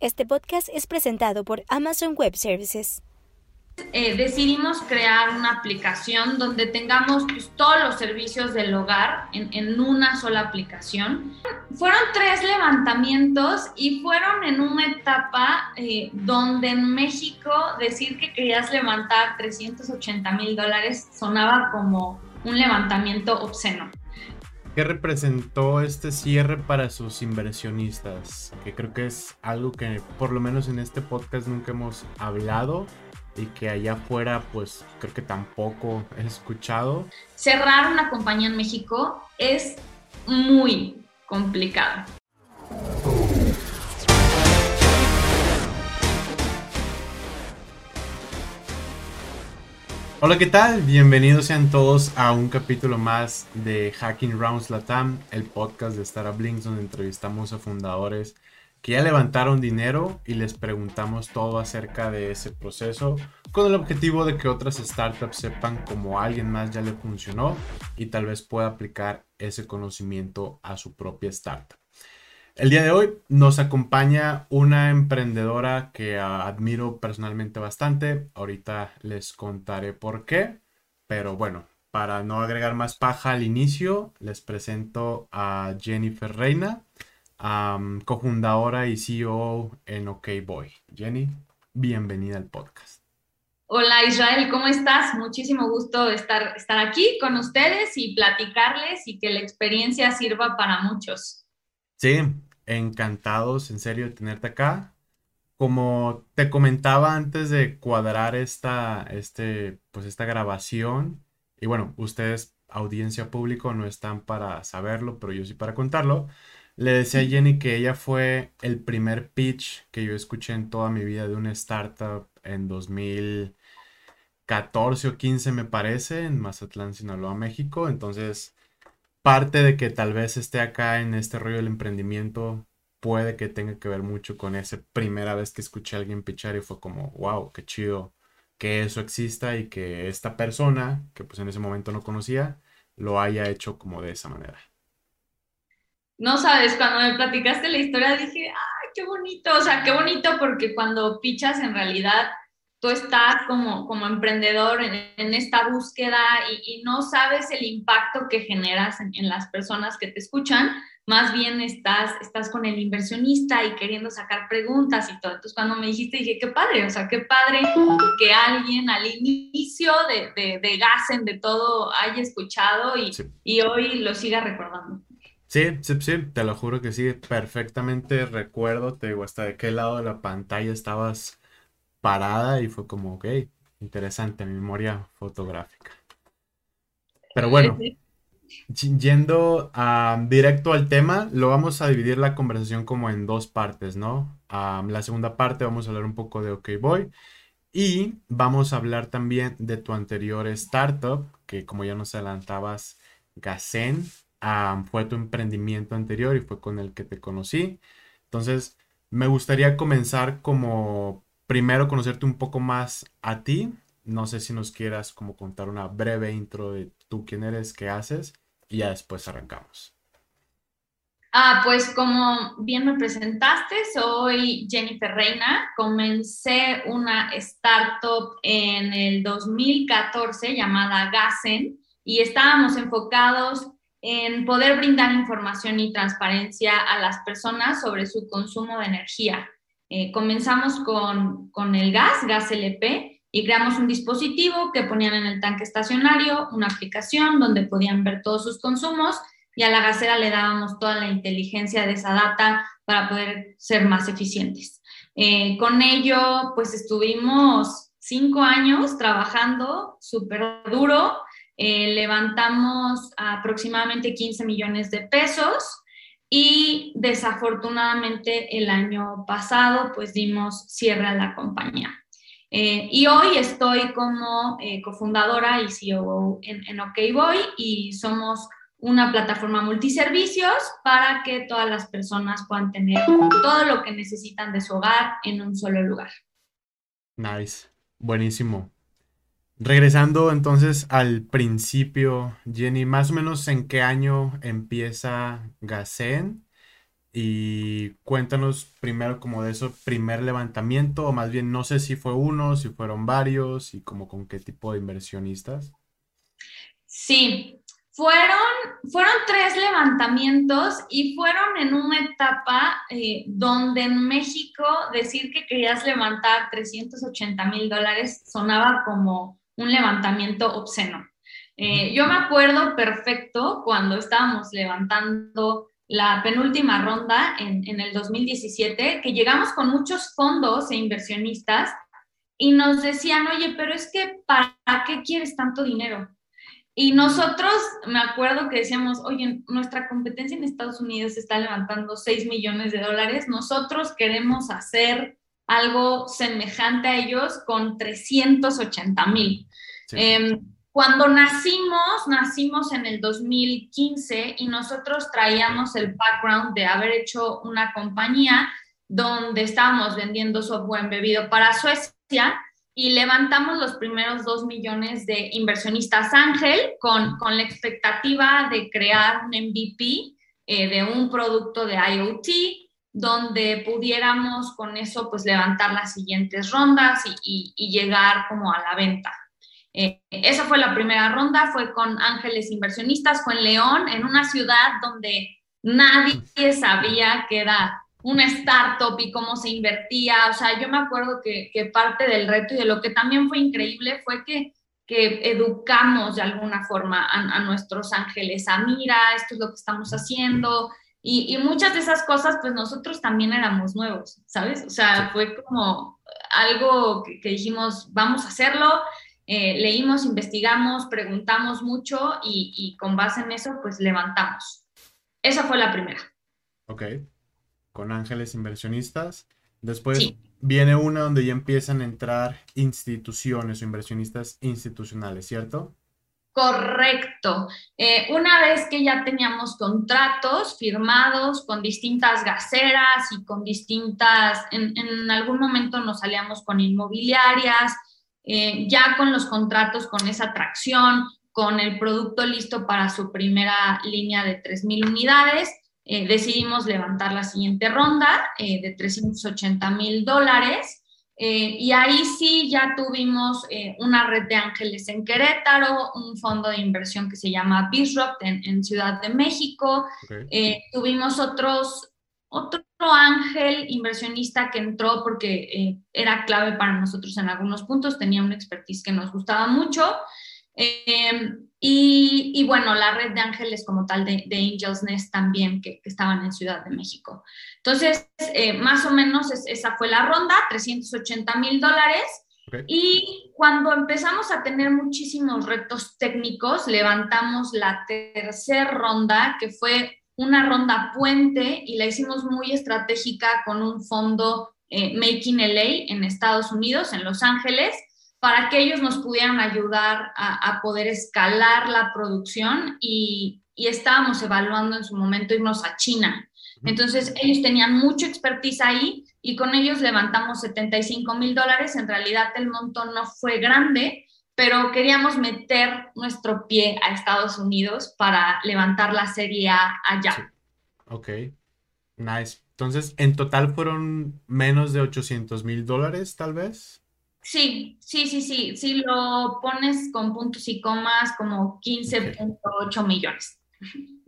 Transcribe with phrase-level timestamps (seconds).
[0.00, 3.02] Este podcast es presentado por Amazon Web Services.
[3.92, 10.18] Eh, decidimos crear una aplicación donde tengamos pues, todos los servicios del hogar en, una
[10.18, 11.34] sola aplicación.
[11.74, 18.72] Fueron tres levantamientos y fueron en una etapa eh, donde en México decir que querías
[18.72, 23.90] levantar 380 mil dólares sonaba como un levantamiento obsceno.
[24.76, 28.52] ¿Qué representó este cierre para sus inversionistas?
[28.62, 32.86] Que creo que es algo que por lo menos en este podcast nunca hemos hablado
[33.36, 37.04] y que allá afuera pues creo que tampoco he escuchado.
[37.34, 39.76] Cerrar una compañía en México es
[40.28, 42.04] muy complicado.
[50.22, 50.82] Hola, ¿qué tal?
[50.82, 56.38] Bienvenidos sean todos a un capítulo más de Hacking Rounds Latam, el podcast de Startup
[56.38, 58.34] Links donde entrevistamos a fundadores
[58.82, 63.16] que ya levantaron dinero y les preguntamos todo acerca de ese proceso
[63.50, 67.56] con el objetivo de que otras startups sepan cómo alguien más ya le funcionó
[67.96, 71.79] y tal vez pueda aplicar ese conocimiento a su propia startup.
[72.60, 78.28] El día de hoy nos acompaña una emprendedora que admiro personalmente bastante.
[78.34, 80.58] Ahorita les contaré por qué.
[81.06, 86.82] Pero bueno, para no agregar más paja al inicio, les presento a Jennifer Reina,
[88.04, 90.70] cofundadora y CEO en OKBoy.
[90.94, 91.28] Jenny,
[91.72, 93.02] bienvenida al podcast.
[93.68, 95.14] Hola Israel, ¿cómo estás?
[95.14, 100.82] Muchísimo gusto estar, estar aquí con ustedes y platicarles y que la experiencia sirva para
[100.82, 101.46] muchos.
[101.96, 102.18] Sí,
[102.66, 104.94] encantados en serio de tenerte acá.
[105.56, 111.24] Como te comentaba antes de cuadrar esta, este, pues esta grabación,
[111.60, 116.28] y bueno, ustedes, audiencia público, no están para saberlo, pero yo sí para contarlo.
[116.76, 120.90] Le decía a Jenny que ella fue el primer pitch que yo escuché en toda
[120.90, 127.88] mi vida de una startup en 2014 o 15 me parece, en Mazatlán, Sinaloa, México.
[127.88, 128.54] Entonces,
[129.22, 132.66] parte de que tal vez esté acá en este rollo del emprendimiento
[133.00, 136.56] puede que tenga que ver mucho con esa primera vez que escuché a alguien pichar
[136.56, 138.14] y fue como, wow, qué chido
[138.58, 142.60] que eso exista y que esta persona, que pues en ese momento no conocía,
[142.96, 144.58] lo haya hecho como de esa manera.
[146.18, 150.36] No sabes, cuando me platicaste la historia dije, ay, qué bonito, o sea, qué bonito
[150.38, 152.30] porque cuando pichas en realidad
[152.80, 156.18] tú estás como, como emprendedor en, esta búsqueda
[156.64, 160.70] y, no sabes el impacto que generas en, las personas que te escuchan,
[161.06, 165.32] más bien estás, estás con el inversionista y queriendo sacar preguntas y todo.
[165.32, 167.60] Entonces cuando me dijiste dije, qué padre, o sea, qué padre
[168.18, 173.10] que alguien al inicio de, de, de Gasen, de todo, haya escuchado y,
[173.44, 175.02] y hoy lo siga recordando.
[175.48, 179.72] Sí, sí, sí, te lo juro que sí, perfectamente recuerdo, te digo, hasta de qué
[179.72, 181.39] lado de la pantalla estabas
[182.00, 183.26] parada y fue como, ok,
[183.80, 185.92] interesante, memoria fotográfica.
[187.34, 187.78] Pero bueno,
[188.98, 193.96] yendo uh, directo al tema, lo vamos a dividir la conversación como en dos partes,
[193.96, 194.36] ¿no?
[194.50, 197.10] la segunda parte vamos a hablar un poco de OK Boy
[197.72, 202.98] y vamos a hablar también de tu anterior startup, que como ya nos adelantabas,
[203.36, 204.04] Gasen,
[204.90, 207.78] fue tu emprendimiento anterior y fue con el que te conocí.
[208.24, 208.76] Entonces,
[209.10, 213.74] me gustaría comenzar como primero conocerte un poco más a ti.
[214.04, 217.88] No sé si nos quieras como contar una breve intro de tú quién eres, qué
[217.88, 218.34] haces
[218.68, 219.92] y ya después arrancamos.
[221.32, 225.72] Ah, pues como bien me presentaste, soy Jennifer Reina.
[225.76, 233.72] Comencé una startup en el 2014 llamada Gasen y estábamos enfocados
[234.02, 239.48] en poder brindar información y transparencia a las personas sobre su consumo de energía.
[239.90, 245.26] Eh, comenzamos con, con el gas, gas LP, y creamos un dispositivo que ponían en
[245.26, 249.16] el tanque estacionario, una aplicación donde podían ver todos sus consumos
[249.54, 253.86] y a la gasera le dábamos toda la inteligencia de esa data para poder ser
[253.86, 254.82] más eficientes.
[255.14, 261.12] Eh, con ello, pues estuvimos cinco años trabajando súper duro,
[261.56, 265.79] eh, levantamos aproximadamente 15 millones de pesos
[266.30, 271.90] y desafortunadamente el año pasado pues dimos cierre a la compañía.
[272.52, 278.48] Eh, y hoy estoy como eh, cofundadora y CEO en, en OKBoy y somos
[278.78, 284.60] una plataforma multiservicios para que todas las personas puedan tener todo lo que necesitan de
[284.60, 286.10] su hogar en un solo lugar.
[287.16, 287.68] Nice,
[287.98, 288.70] buenísimo.
[289.62, 296.46] Regresando entonces al principio, Jenny, más o menos en qué año empieza Gasen
[297.12, 302.14] Y cuéntanos primero como de eso, primer levantamiento, o más bien no sé si fue
[302.14, 305.74] uno, si fueron varios y como con qué tipo de inversionistas.
[306.86, 308.38] Sí, fueron,
[308.90, 315.84] fueron tres levantamientos y fueron en una etapa eh, donde en México decir que querías
[315.86, 321.06] levantar 380 mil dólares sonaba como un levantamiento obsceno.
[321.56, 329.00] Eh, yo me acuerdo perfecto cuando estábamos levantando la penúltima ronda en, en, el 2017,
[329.02, 331.70] que llegamos con muchos fondos e inversionistas
[332.38, 334.56] y nos decían, oye, pero es que ¿para
[334.86, 336.08] qué quieres tanto dinero?
[336.74, 337.52] Y nosotros,
[337.86, 342.80] me acuerdo que decíamos, oye, nuestra competencia en Estados Unidos está levantando 6 millones de
[342.80, 345.18] dólares, nosotros queremos hacer
[345.50, 349.48] algo semejante a ellos con 380 mil.
[349.90, 357.40] Em, cuando nacimos, nacimos en el 2015 y nosotros traíamos el background de haber hecho
[357.40, 358.48] una compañía
[358.86, 362.40] donde estábamos vendiendo software embebido para Suecia
[362.72, 369.24] y levantamos los primeros dos millones de inversionistas ángel con, con la expectativa de crear
[369.24, 370.14] un MVP
[370.46, 372.28] eh, de un producto de IoT
[372.92, 379.12] donde pudiéramos con eso pues levantar las siguientes rondas y, llegar como a la venta.
[379.72, 384.24] Eh, esa fue la primera ronda, fue con ángeles inversionistas, fue en León, en una
[384.24, 390.16] ciudad donde nadie sabía que era una startup y cómo se invertía.
[390.30, 393.38] O sea, yo me acuerdo que, parte del reto y de lo que también fue
[393.38, 394.54] increíble fue que,
[394.86, 399.90] que educamos de alguna forma a, nuestros ángeles a, mira, esto es lo que estamos
[399.90, 400.70] haciendo.
[401.02, 404.64] Y, muchas de esas cosas, pues nosotros también éramos nuevos, ¿sabes?
[404.66, 405.98] O sea, fue como
[406.30, 408.68] algo que, dijimos, vamos a hacerlo.
[409.26, 414.64] Eh, leímos, investigamos, preguntamos mucho y, y con base en eso, pues levantamos.
[415.22, 416.00] Esa fue la primera.
[416.66, 416.82] Ok
[417.72, 419.26] con ángeles inversionistas.
[419.62, 425.74] Después viene una donde ya empiezan a entrar instituciones o inversionistas institucionales, ¿cierto?
[426.32, 427.48] Correcto.
[427.76, 435.10] Eh, una vez que ya teníamos contratos firmados con distintas gaseras y con distintas, en,
[435.10, 437.74] algún momento nos salíamos con inmobiliarias,
[438.22, 443.80] eh, ya con los contratos, con esa atracción, con el producto listo para su primera
[443.84, 445.50] línea de 3.000 unidades,
[445.84, 450.79] eh, decidimos levantar la siguiente ronda de 380 mil dólares.
[451.22, 453.46] Eh, y ahí sí ya tuvimos
[453.78, 458.42] una red de ángeles en Querétaro, un fondo de inversión que se llama Bisrock en,
[458.44, 459.86] en Ciudad de México.
[460.72, 461.90] tuvimos otros,
[462.30, 468.34] otro ángel inversionista que entró porque era clave para nosotros en algunos puntos, tenía una
[468.34, 469.84] expertise que nos gustaba mucho.
[471.62, 476.32] Y, bueno, la red de ángeles como tal de, Angels Nest también, que, estaban en
[476.32, 477.22] Ciudad de México.
[477.58, 482.04] Entonces, eh, más o menos esa fue la ronda, 380 mil dólares.
[482.66, 490.48] Y cuando empezamos a tener muchísimos retos técnicos, levantamos la tercera ronda, que fue una
[490.48, 496.50] ronda puente y la hicimos muy estratégica con un fondo eh, Making LA en Estados
[496.50, 497.74] Unidos, en Los Ángeles
[498.20, 504.84] para que ellos nos pudieran ayudar a, poder escalar la producción y, estábamos evaluando en
[504.84, 506.26] su momento irnos a China.
[506.64, 511.76] Entonces, ellos tenían mucho expertise ahí y con ellos levantamos 75 mil dólares.
[511.76, 517.94] En realidad, el montón no fue grande, pero queríamos meter nuestro pie a Estados Unidos
[517.98, 520.32] para levantar la serie A allá.
[520.86, 521.08] Ok,
[521.96, 522.38] nice.
[522.52, 526.79] Entonces, en total fueron menos de 800 mil dólares, tal vez.
[527.22, 528.56] Sí, sí, sí, sí.
[528.56, 533.40] Si lo pones con puntos y comas, como 15.8 millones.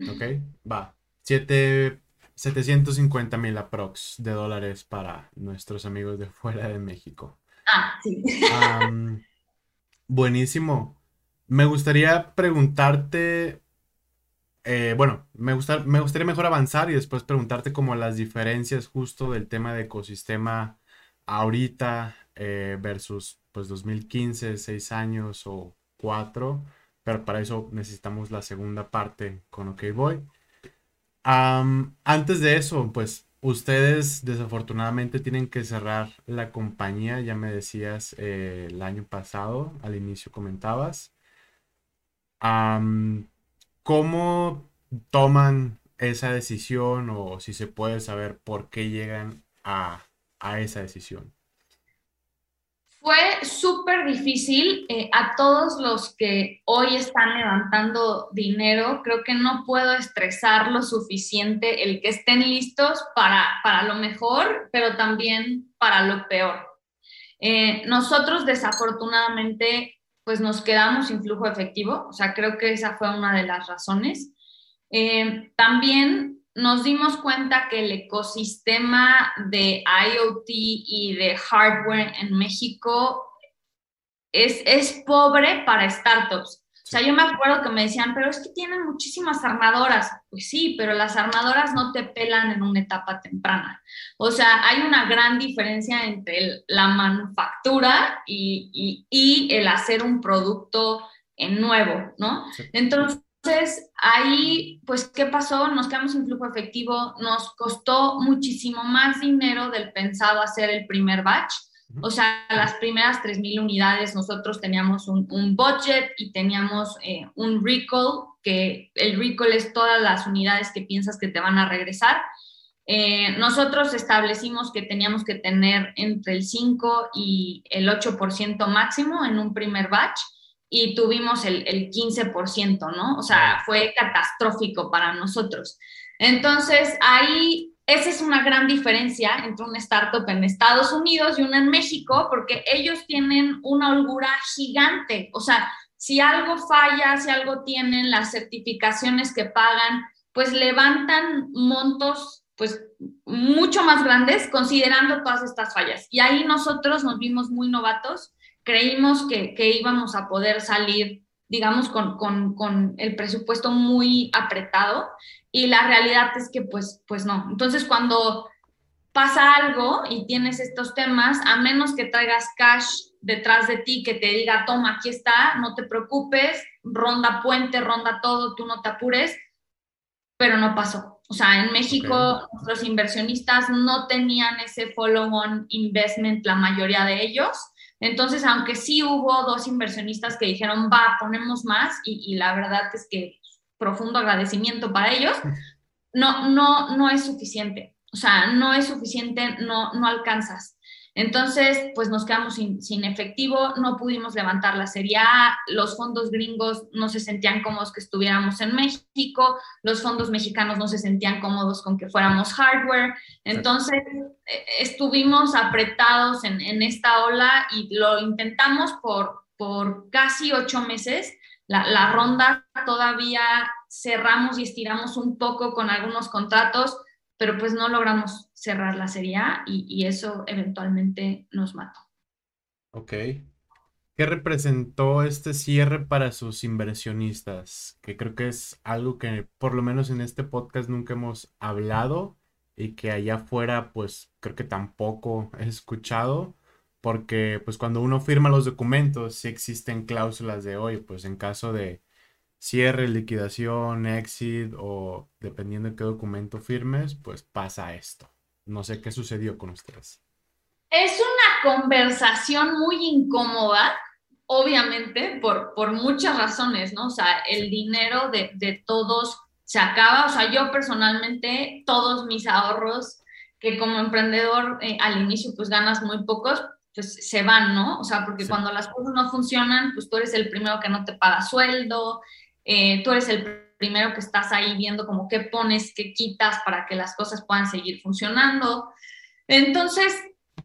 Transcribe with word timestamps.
Ok, 0.09 0.23
va. 0.71 0.95
750 1.23 3.39
mil 3.39 3.59
aprox 3.59 4.15
de 4.19 4.33
dólares 4.33 4.85
para 4.85 5.31
nuestros 5.37 5.87
amigos 5.87 6.19
de 6.19 6.27
fuera 6.27 6.69
de 6.69 6.79
México. 6.79 7.39
Ah, 7.73 7.95
sí. 8.03 8.23
buenísimo. 10.09 11.01
Me 11.47 11.65
gustaría 11.67 12.35
preguntarte, 12.35 13.61
eh, 14.65 14.95
bueno, 14.97 15.27
me, 15.35 15.55
me 15.87 16.01
gustaría 16.01 16.27
mejor 16.27 16.47
avanzar 16.47 16.91
y 16.91 16.95
después 16.95 17.23
preguntarte 17.25 17.73
como 17.73 17.95
las 17.95 18.17
diferencias 18.17 18.89
justo 18.89 19.31
del 19.33 19.49
tema 19.49 19.75
de 19.75 19.83
ecosistema 19.83 20.79
ahorita 21.27 22.17
eh, 22.37 22.79
versus 22.81 23.41
pues 23.53 23.69
2015, 23.69 24.57
6 24.57 24.93
años 24.93 25.47
o 25.47 25.77
4, 25.99 26.65
pero 27.05 27.25
para 27.25 27.41
eso 27.41 27.69
necesitamos 27.73 28.31
la 28.31 28.43
segunda 28.43 28.91
parte 28.91 29.43
con 29.51 29.69
OK 29.69 29.85
Boy. 29.95 30.23
antes 31.25 32.41
de 32.41 32.57
eso, 32.57 32.93
pues 32.93 33.29
ustedes 33.41 34.25
desafortunadamente 34.25 35.21
tienen 35.21 35.49
que 35.49 35.65
cerrar 35.65 36.11
la 36.27 36.53
compañía, 36.53 37.21
ya 37.21 37.35
me 37.35 37.53
decías 37.53 38.15
eh, 38.19 38.69
el 38.71 38.83
año 38.83 39.05
pasado, 39.05 39.73
al 39.83 39.97
inicio 39.97 40.33
comentabas. 40.33 41.13
¿Cómo 43.83 44.69
toman 45.11 45.79
esa 45.99 46.33
decisión 46.33 47.11
o 47.11 47.41
si 47.41 47.53
se 47.55 47.67
puede 47.69 48.01
saber 48.01 48.39
por 48.39 48.71
qué 48.71 48.91
llegan 48.91 49.45
a, 49.65 50.03
a 50.41 50.61
esa 50.61 50.81
decisión? 50.83 51.33
Fue 53.03 53.45
súper 53.45 54.07
difícil. 54.07 54.87
Eh, 54.89 55.11
a 55.13 55.35
todos 55.37 55.81
los 55.81 56.15
que 56.15 56.63
hoy 56.67 56.95
están 56.95 57.37
levantando 57.37 58.29
dinero, 58.31 59.01
creo 59.03 59.25
que 59.25 59.35
no 59.35 59.65
puedo 59.67 59.93
estresar 59.95 60.71
lo 60.71 60.83
suficiente 60.83 61.83
el 61.83 62.01
que 62.01 62.11
estén 62.11 62.41
listos 62.41 63.05
para, 63.17 63.45
para 63.65 63.83
lo 63.83 63.97
mejor, 63.97 64.69
pero 64.71 64.97
también 64.97 65.75
para 65.79 66.07
lo 66.07 66.29
peor. 66.29 66.65
Eh, 67.41 67.83
nosotros 67.87 68.47
desafortunadamente 68.47 69.99
pues 70.23 70.41
nos 70.41 70.63
quedamos 70.63 71.09
sin 71.09 71.21
flujo 71.21 71.49
efectivo, 71.49 72.07
o 72.09 72.13
sea, 72.13 72.33
creo 72.33 72.57
que 72.57 72.73
esa 72.73 72.97
fue 72.97 73.11
una 73.19 73.35
de 73.35 73.43
las 73.43 73.67
razones. 73.67 74.33
Eh, 74.93 75.53
también 75.57 76.42
nos 76.55 76.85
dimos 76.85 77.17
cuenta 77.19 77.69
que 77.71 77.85
el 77.85 77.93
ecosistema 77.93 79.33
de 79.47 79.83
IoT 79.85 80.45
y 80.47 81.17
de 81.17 81.37
hardware 81.37 82.13
en 82.21 82.37
México 82.37 83.25
es, 84.33 84.63
es 84.67 85.03
pobre 85.07 85.63
para 85.65 85.89
startups. 85.89 86.63
O 86.93 86.95
sea, 86.95 87.01
yo 87.01 87.15
me 87.15 87.23
acuerdo 87.23 87.63
que 87.63 87.71
me 87.71 87.85
decían, 87.85 88.13
pero 88.15 88.29
es 88.29 88.39
que 88.41 88.51
tienen 88.55 88.85
muchísimas 88.85 89.43
armadoras. 89.45 90.11
Pues 90.29 90.51
sí, 90.51 90.75
pero 90.77 90.93
las 90.93 91.17
armadoras 91.17 91.73
no 91.73 91.91
te 91.91 92.05
pelan 92.05 92.51
en 92.51 92.63
una 92.63 92.81
etapa 92.81 93.19
temprana. 93.21 93.81
O 94.19 94.31
sea, 94.31 94.69
hay 94.69 94.83
una 94.83 95.07
gran 95.07 95.39
diferencia 95.39 96.05
entre 96.05 96.65
la 96.67 96.89
manufactura 96.89 98.23
y, 98.27 99.07
el 99.51 99.69
hacer 99.69 100.03
un 100.03 100.21
producto 100.21 101.09
nuevo, 101.39 102.13
¿no? 102.19 102.45
Entonces, 102.75 103.23
ahí, 103.97 104.81
pues, 104.87 105.09
¿qué 105.09 105.27
pasó? 105.27 105.69
Nos 105.69 105.89
quedamos 105.89 106.13
sin 106.13 106.27
flujo 106.27 106.47
efectivo, 106.47 107.15
nos 107.21 107.55
costó 107.55 108.21
muchísimo 108.21 108.85
más 108.85 109.21
dinero 109.21 109.71
del 109.71 109.93
pensado 109.93 110.41
hacer 110.41 110.71
el 110.71 110.87
primer 110.87 111.23
batch 111.23 111.53
o 112.01 112.11
sea, 112.11 112.47
las 112.49 112.75
primeras 112.75 113.23
3.000 113.23 113.61
unidades 113.61 114.15
nosotros 114.15 114.61
teníamos 114.61 115.09
un, 115.09 115.57
budget 115.57 116.13
y 116.17 116.33
teníamos 116.33 116.97
eh, 117.03 117.27
un 117.35 117.65
recall, 117.65 118.29
que 118.43 118.91
el 118.95 119.19
recall 119.19 119.53
es 119.53 119.73
todas 119.73 120.01
las 120.01 120.27
unidades 120.27 120.71
que 120.73 120.83
piensas 120.83 121.19
que 121.19 121.29
te 121.29 121.41
van 121.41 121.59
a 121.59 121.69
regresar. 121.69 122.23
Eh, 122.87 123.37
nosotros 123.39 123.95
establecimos 123.95 124.73
que 124.73 124.83
teníamos 124.83 125.25
que 125.25 125.35
tener 125.35 125.93
entre 125.97 126.35
el 126.35 126.45
5 126.45 127.11
y 127.15 127.63
el 127.71 127.89
8% 127.89 128.67
máximo 128.69 129.25
en 129.25 129.39
un 129.39 129.53
primer 129.53 129.89
batch 129.89 130.19
y 130.75 130.95
tuvimos 130.95 131.45
el, 131.45 131.69
el 131.69 131.91
15%, 131.91 132.97
¿no? 132.97 133.19
O 133.19 133.23
sea, 133.23 133.63
fue 133.67 133.95
catastrófico 133.95 134.91
para 134.91 135.13
nosotros. 135.13 135.79
Entonces, 136.19 136.97
ahí 137.03 137.73
esa 137.87 138.09
es 138.09 138.23
una 138.23 138.43
gran 138.43 138.67
diferencia 138.67 139.45
entre 139.45 139.67
una 139.67 139.79
startup 139.79 140.27
en 140.29 140.45
Estados 140.45 140.93
Unidos 140.93 141.39
y 141.39 141.43
una 141.43 141.59
en 141.59 141.69
México, 141.69 142.29
porque 142.31 142.65
ellos 142.73 143.05
tienen 143.07 143.61
una 143.63 143.93
holgura 143.93 144.31
gigante. 144.55 145.29
O 145.35 145.41
sea, 145.41 145.71
si 145.99 146.21
algo 146.21 146.57
falla, 146.57 147.19
si 147.19 147.29
algo 147.29 147.65
tienen, 147.65 148.11
las 148.11 148.31
certificaciones 148.31 149.35
que 149.35 149.45
pagan, 149.45 150.05
pues 150.33 150.53
levantan 150.55 151.51
montos 151.53 152.45
pues 152.57 152.81
mucho 153.27 153.83
más 153.83 154.05
grandes 154.05 154.49
considerando 154.49 155.23
todas 155.23 155.43
estas 155.43 155.75
fallas. 155.75 156.07
Y 156.11 156.21
ahí 156.21 156.45
nosotros 156.45 157.05
nos 157.05 157.19
vimos 157.19 157.51
muy 157.51 157.69
novatos, 157.69 158.33
creímos 158.65 159.27
que, 159.29 159.55
que 159.55 159.77
íbamos 159.77 160.15
a 160.15 160.29
poder 160.29 160.61
salir, 160.61 161.25
digamos, 161.49 161.89
con, 161.89 162.17
con, 162.17 162.55
con 162.55 162.95
el 162.99 163.17
presupuesto 163.17 163.71
muy 163.71 164.31
apretado 164.35 165.09
y 165.51 165.67
la 165.67 165.87
realidad 165.87 166.31
es 166.37 166.51
que 166.53 166.63
pues, 166.63 167.03
pues 167.07 167.27
no. 167.27 167.47
Entonces 167.51 167.85
cuando 167.85 168.49
pasa 169.13 169.55
algo 169.55 170.03
y 170.09 170.27
tienes 170.27 170.59
estos 170.61 170.95
temas, 170.95 171.39
a 171.47 171.57
menos 171.57 171.95
que 171.95 172.07
traigas 172.07 172.49
cash 172.57 172.87
detrás 173.21 173.69
de 173.69 173.79
ti 173.79 174.03
que 174.03 174.15
te 174.15 174.27
diga, 174.27 174.65
toma, 174.67 174.97
aquí 174.97 175.11
está, 175.11 175.57
no 175.61 175.75
te 175.75 175.85
preocupes, 175.85 176.63
ronda 176.83 177.41
puente, 177.43 177.81
ronda 177.81 178.21
todo, 178.23 178.55
tú 178.55 178.67
no 178.67 178.81
te 178.81 178.89
apures, 178.89 179.39
pero 180.37 180.57
no 180.57 180.75
pasó. 180.75 181.21
O 181.29 181.35
sea, 181.35 181.65
en 181.65 181.73
México 181.73 182.49
nuestros 182.53 182.83
inversionistas 182.85 183.71
no 183.71 184.07
tenían 184.07 184.61
ese 184.61 184.93
follow-on 184.93 185.67
investment, 185.69 186.45
la 186.45 186.57
mayoría 186.57 187.05
de 187.05 187.23
ellos. 187.23 187.57
Entonces, 188.03 188.45
aunque 188.45 188.75
sí 188.75 189.03
hubo 189.03 189.45
dos 189.45 189.67
inversionistas 189.69 190.37
que 190.37 190.47
dijeron, 190.47 190.91
va, 190.93 191.17
ponemos 191.21 191.65
más, 191.65 192.01
y, 192.05 192.33
y 192.33 192.35
la 192.35 192.55
verdad 192.55 192.91
es 192.93 193.07
que 193.09 193.41
profundo 193.79 194.19
agradecimiento 194.19 194.93
para 194.93 195.13
ellos, 195.13 195.37
no, 196.13 196.49
no, 196.51 196.97
no 196.97 197.09
es 197.09 197.25
suficiente. 197.25 197.97
O 198.13 198.17
sea, 198.17 198.53
no 198.53 198.75
es 198.75 198.89
suficiente, 198.89 199.57
no, 199.61 199.95
no 199.95 200.07
alcanzas. 200.07 200.77
Entonces, 201.15 201.91
pues 201.95 202.09
nos 202.09 202.25
quedamos 202.25 202.55
sin, 202.55 202.81
sin, 202.81 203.05
efectivo, 203.05 203.75
no 203.77 203.97
pudimos 203.99 204.35
levantar 204.35 204.77
la 204.77 204.87
Serie 204.87 205.19
A, 205.19 205.59
los 205.67 205.97
fondos 205.97 206.31
gringos 206.31 206.85
no 206.93 207.09
se 207.11 207.21
sentían 207.21 207.63
cómodos 207.63 207.93
que 207.93 208.01
estuviéramos 208.01 208.61
en 208.63 208.75
México, 208.75 209.59
los 209.83 210.01
fondos 210.01 210.31
mexicanos 210.31 210.79
no 210.79 210.89
se 210.89 210.99
sentían 210.99 211.41
cómodos 211.41 211.83
con 211.83 211.99
que 211.99 212.09
fuéramos 212.09 212.55
hardware. 212.55 213.15
Entonces, 213.45 214.03
e, 214.47 214.65
estuvimos 214.81 215.55
apretados 215.55 216.45
en, 216.45 216.61
en, 216.61 216.83
esta 216.83 217.25
ola 217.25 217.67
y 217.73 217.95
lo 217.95 218.19
intentamos 218.19 218.93
por, 219.03 219.43
por 219.57 220.09
casi 220.11 220.53
ocho 220.53 220.81
meses 220.81 221.33
la, 221.73 222.13
ronda 222.13 222.67
todavía 222.85 223.41
cerramos 223.89 224.59
y 224.59 224.65
estiramos 224.65 225.17
un 225.17 225.39
poco 225.39 225.73
con 225.73 225.91
algunos 225.91 226.29
contratos, 226.29 226.99
pero 227.43 227.59
pues 227.59 227.73
no 227.73 227.89
logramos 227.89 228.51
cerrar 228.53 228.95
la 228.95 229.09
serie 229.09 229.35
A 229.35 229.65
y, 229.67 230.07
eso 230.07 230.45
eventualmente 230.47 231.49
nos 231.51 231.75
mató. 231.75 231.99
Ok. 232.93 233.13
¿Qué 234.17 234.27
representó 234.27 235.25
este 235.25 235.53
cierre 235.53 236.07
para 236.07 236.31
sus 236.31 236.63
inversionistas? 236.63 237.99
Que 238.01 238.17
creo 238.17 238.37
que 238.37 238.47
es 238.47 238.81
algo 238.85 239.19
que 239.19 239.49
por 239.59 239.75
lo 239.75 239.83
menos 239.83 240.09
en 240.11 240.21
este 240.21 240.45
podcast 240.45 240.89
nunca 240.89 241.15
hemos 241.15 241.53
hablado 241.59 242.39
y 242.77 242.95
que 242.95 243.11
allá 243.11 243.35
afuera 243.35 243.93
pues 243.93 244.33
creo 244.39 244.55
que 244.55 244.63
tampoco 244.63 245.51
he 245.59 245.67
escuchado 245.67 246.57
porque 247.01 247.61
pues 247.65 247.77
cuando 247.77 248.01
uno 248.03 248.21
firma 248.21 248.51
los 248.51 248.67
documentos 248.67 249.35
sí 249.35 249.49
existen 249.49 250.07
cláusulas 250.07 250.63
de 250.63 250.77
hoy, 250.77 250.99
pues 250.99 251.25
en 251.25 251.35
caso 251.35 251.73
de 251.73 252.05
cierre, 252.63 253.09
liquidación, 253.09 254.07
exit 254.07 254.73
o 254.79 255.29
dependiendo 255.41 255.91
de 255.91 255.97
qué 255.97 256.05
documento 256.05 256.61
firmes, 256.61 257.17
pues 257.17 257.43
pasa 257.43 257.95
esto. 257.95 258.31
No 258.67 258.85
sé 258.85 259.01
qué 259.01 259.11
sucedió 259.11 259.59
con 259.59 259.71
ustedes. 259.71 260.23
Es 260.89 261.21
una 261.21 261.81
conversación 261.81 262.79
muy 262.79 263.05
incómoda, 263.05 263.99
obviamente, 264.47 265.41
por, 265.43 265.75
por 265.75 265.93
muchas 265.93 266.39
razones, 266.39 266.93
¿no? 266.93 267.09
O 267.09 267.11
sea, 267.11 267.41
el 267.49 267.69
dinero 267.69 268.31
de, 268.31 268.53
de 268.55 268.85
todos 268.87 269.41
se 269.65 269.81
acaba, 269.81 270.27
o 270.27 270.29
sea, 270.29 270.53
yo 270.53 270.71
personalmente, 270.71 271.83
todos 271.85 272.27
mis 272.27 272.47
ahorros 272.47 273.25
que 273.59 273.77
como 273.77 273.99
emprendedor 273.99 274.79
eh, 274.83 274.99
al 275.01 275.23
inicio 275.23 275.53
pues 275.57 275.69
ganas 275.69 276.03
muy 276.03 276.25
pocos, 276.25 276.63
pues 276.95 277.29
se 277.29 277.43
van, 277.43 277.75
¿no? 277.75 278.01
O 278.01 278.05
sea, 278.05 278.25
porque 278.25 278.47
cuando 278.47 278.71
las 278.71 278.89
cosas 278.89 279.15
no 279.15 279.31
funcionan, 279.31 279.95
pues 279.95 280.11
tú 280.11 280.17
eres 280.19 280.35
el 280.35 280.49
primero 280.49 280.79
que 280.81 280.89
no 280.89 281.05
te 281.05 281.15
paga 281.15 281.41
sueldo, 281.41 282.21
eh, 282.65 283.03
tú 283.03 283.11
eres 283.13 283.29
el 283.29 283.75
primero 283.79 284.15
que 284.15 284.21
estás 284.21 284.53
ahí 284.53 284.77
viendo 284.77 285.07
como 285.07 285.29
qué 285.29 285.41
pones, 285.41 285.93
qué 285.95 286.13
quitas 286.13 286.61
para 286.65 286.87
que 286.87 286.95
las 286.95 287.17
cosas 287.17 287.45
puedan 287.47 287.67
seguir 287.67 288.01
funcionando. 288.01 288.93
Entonces, 289.49 290.17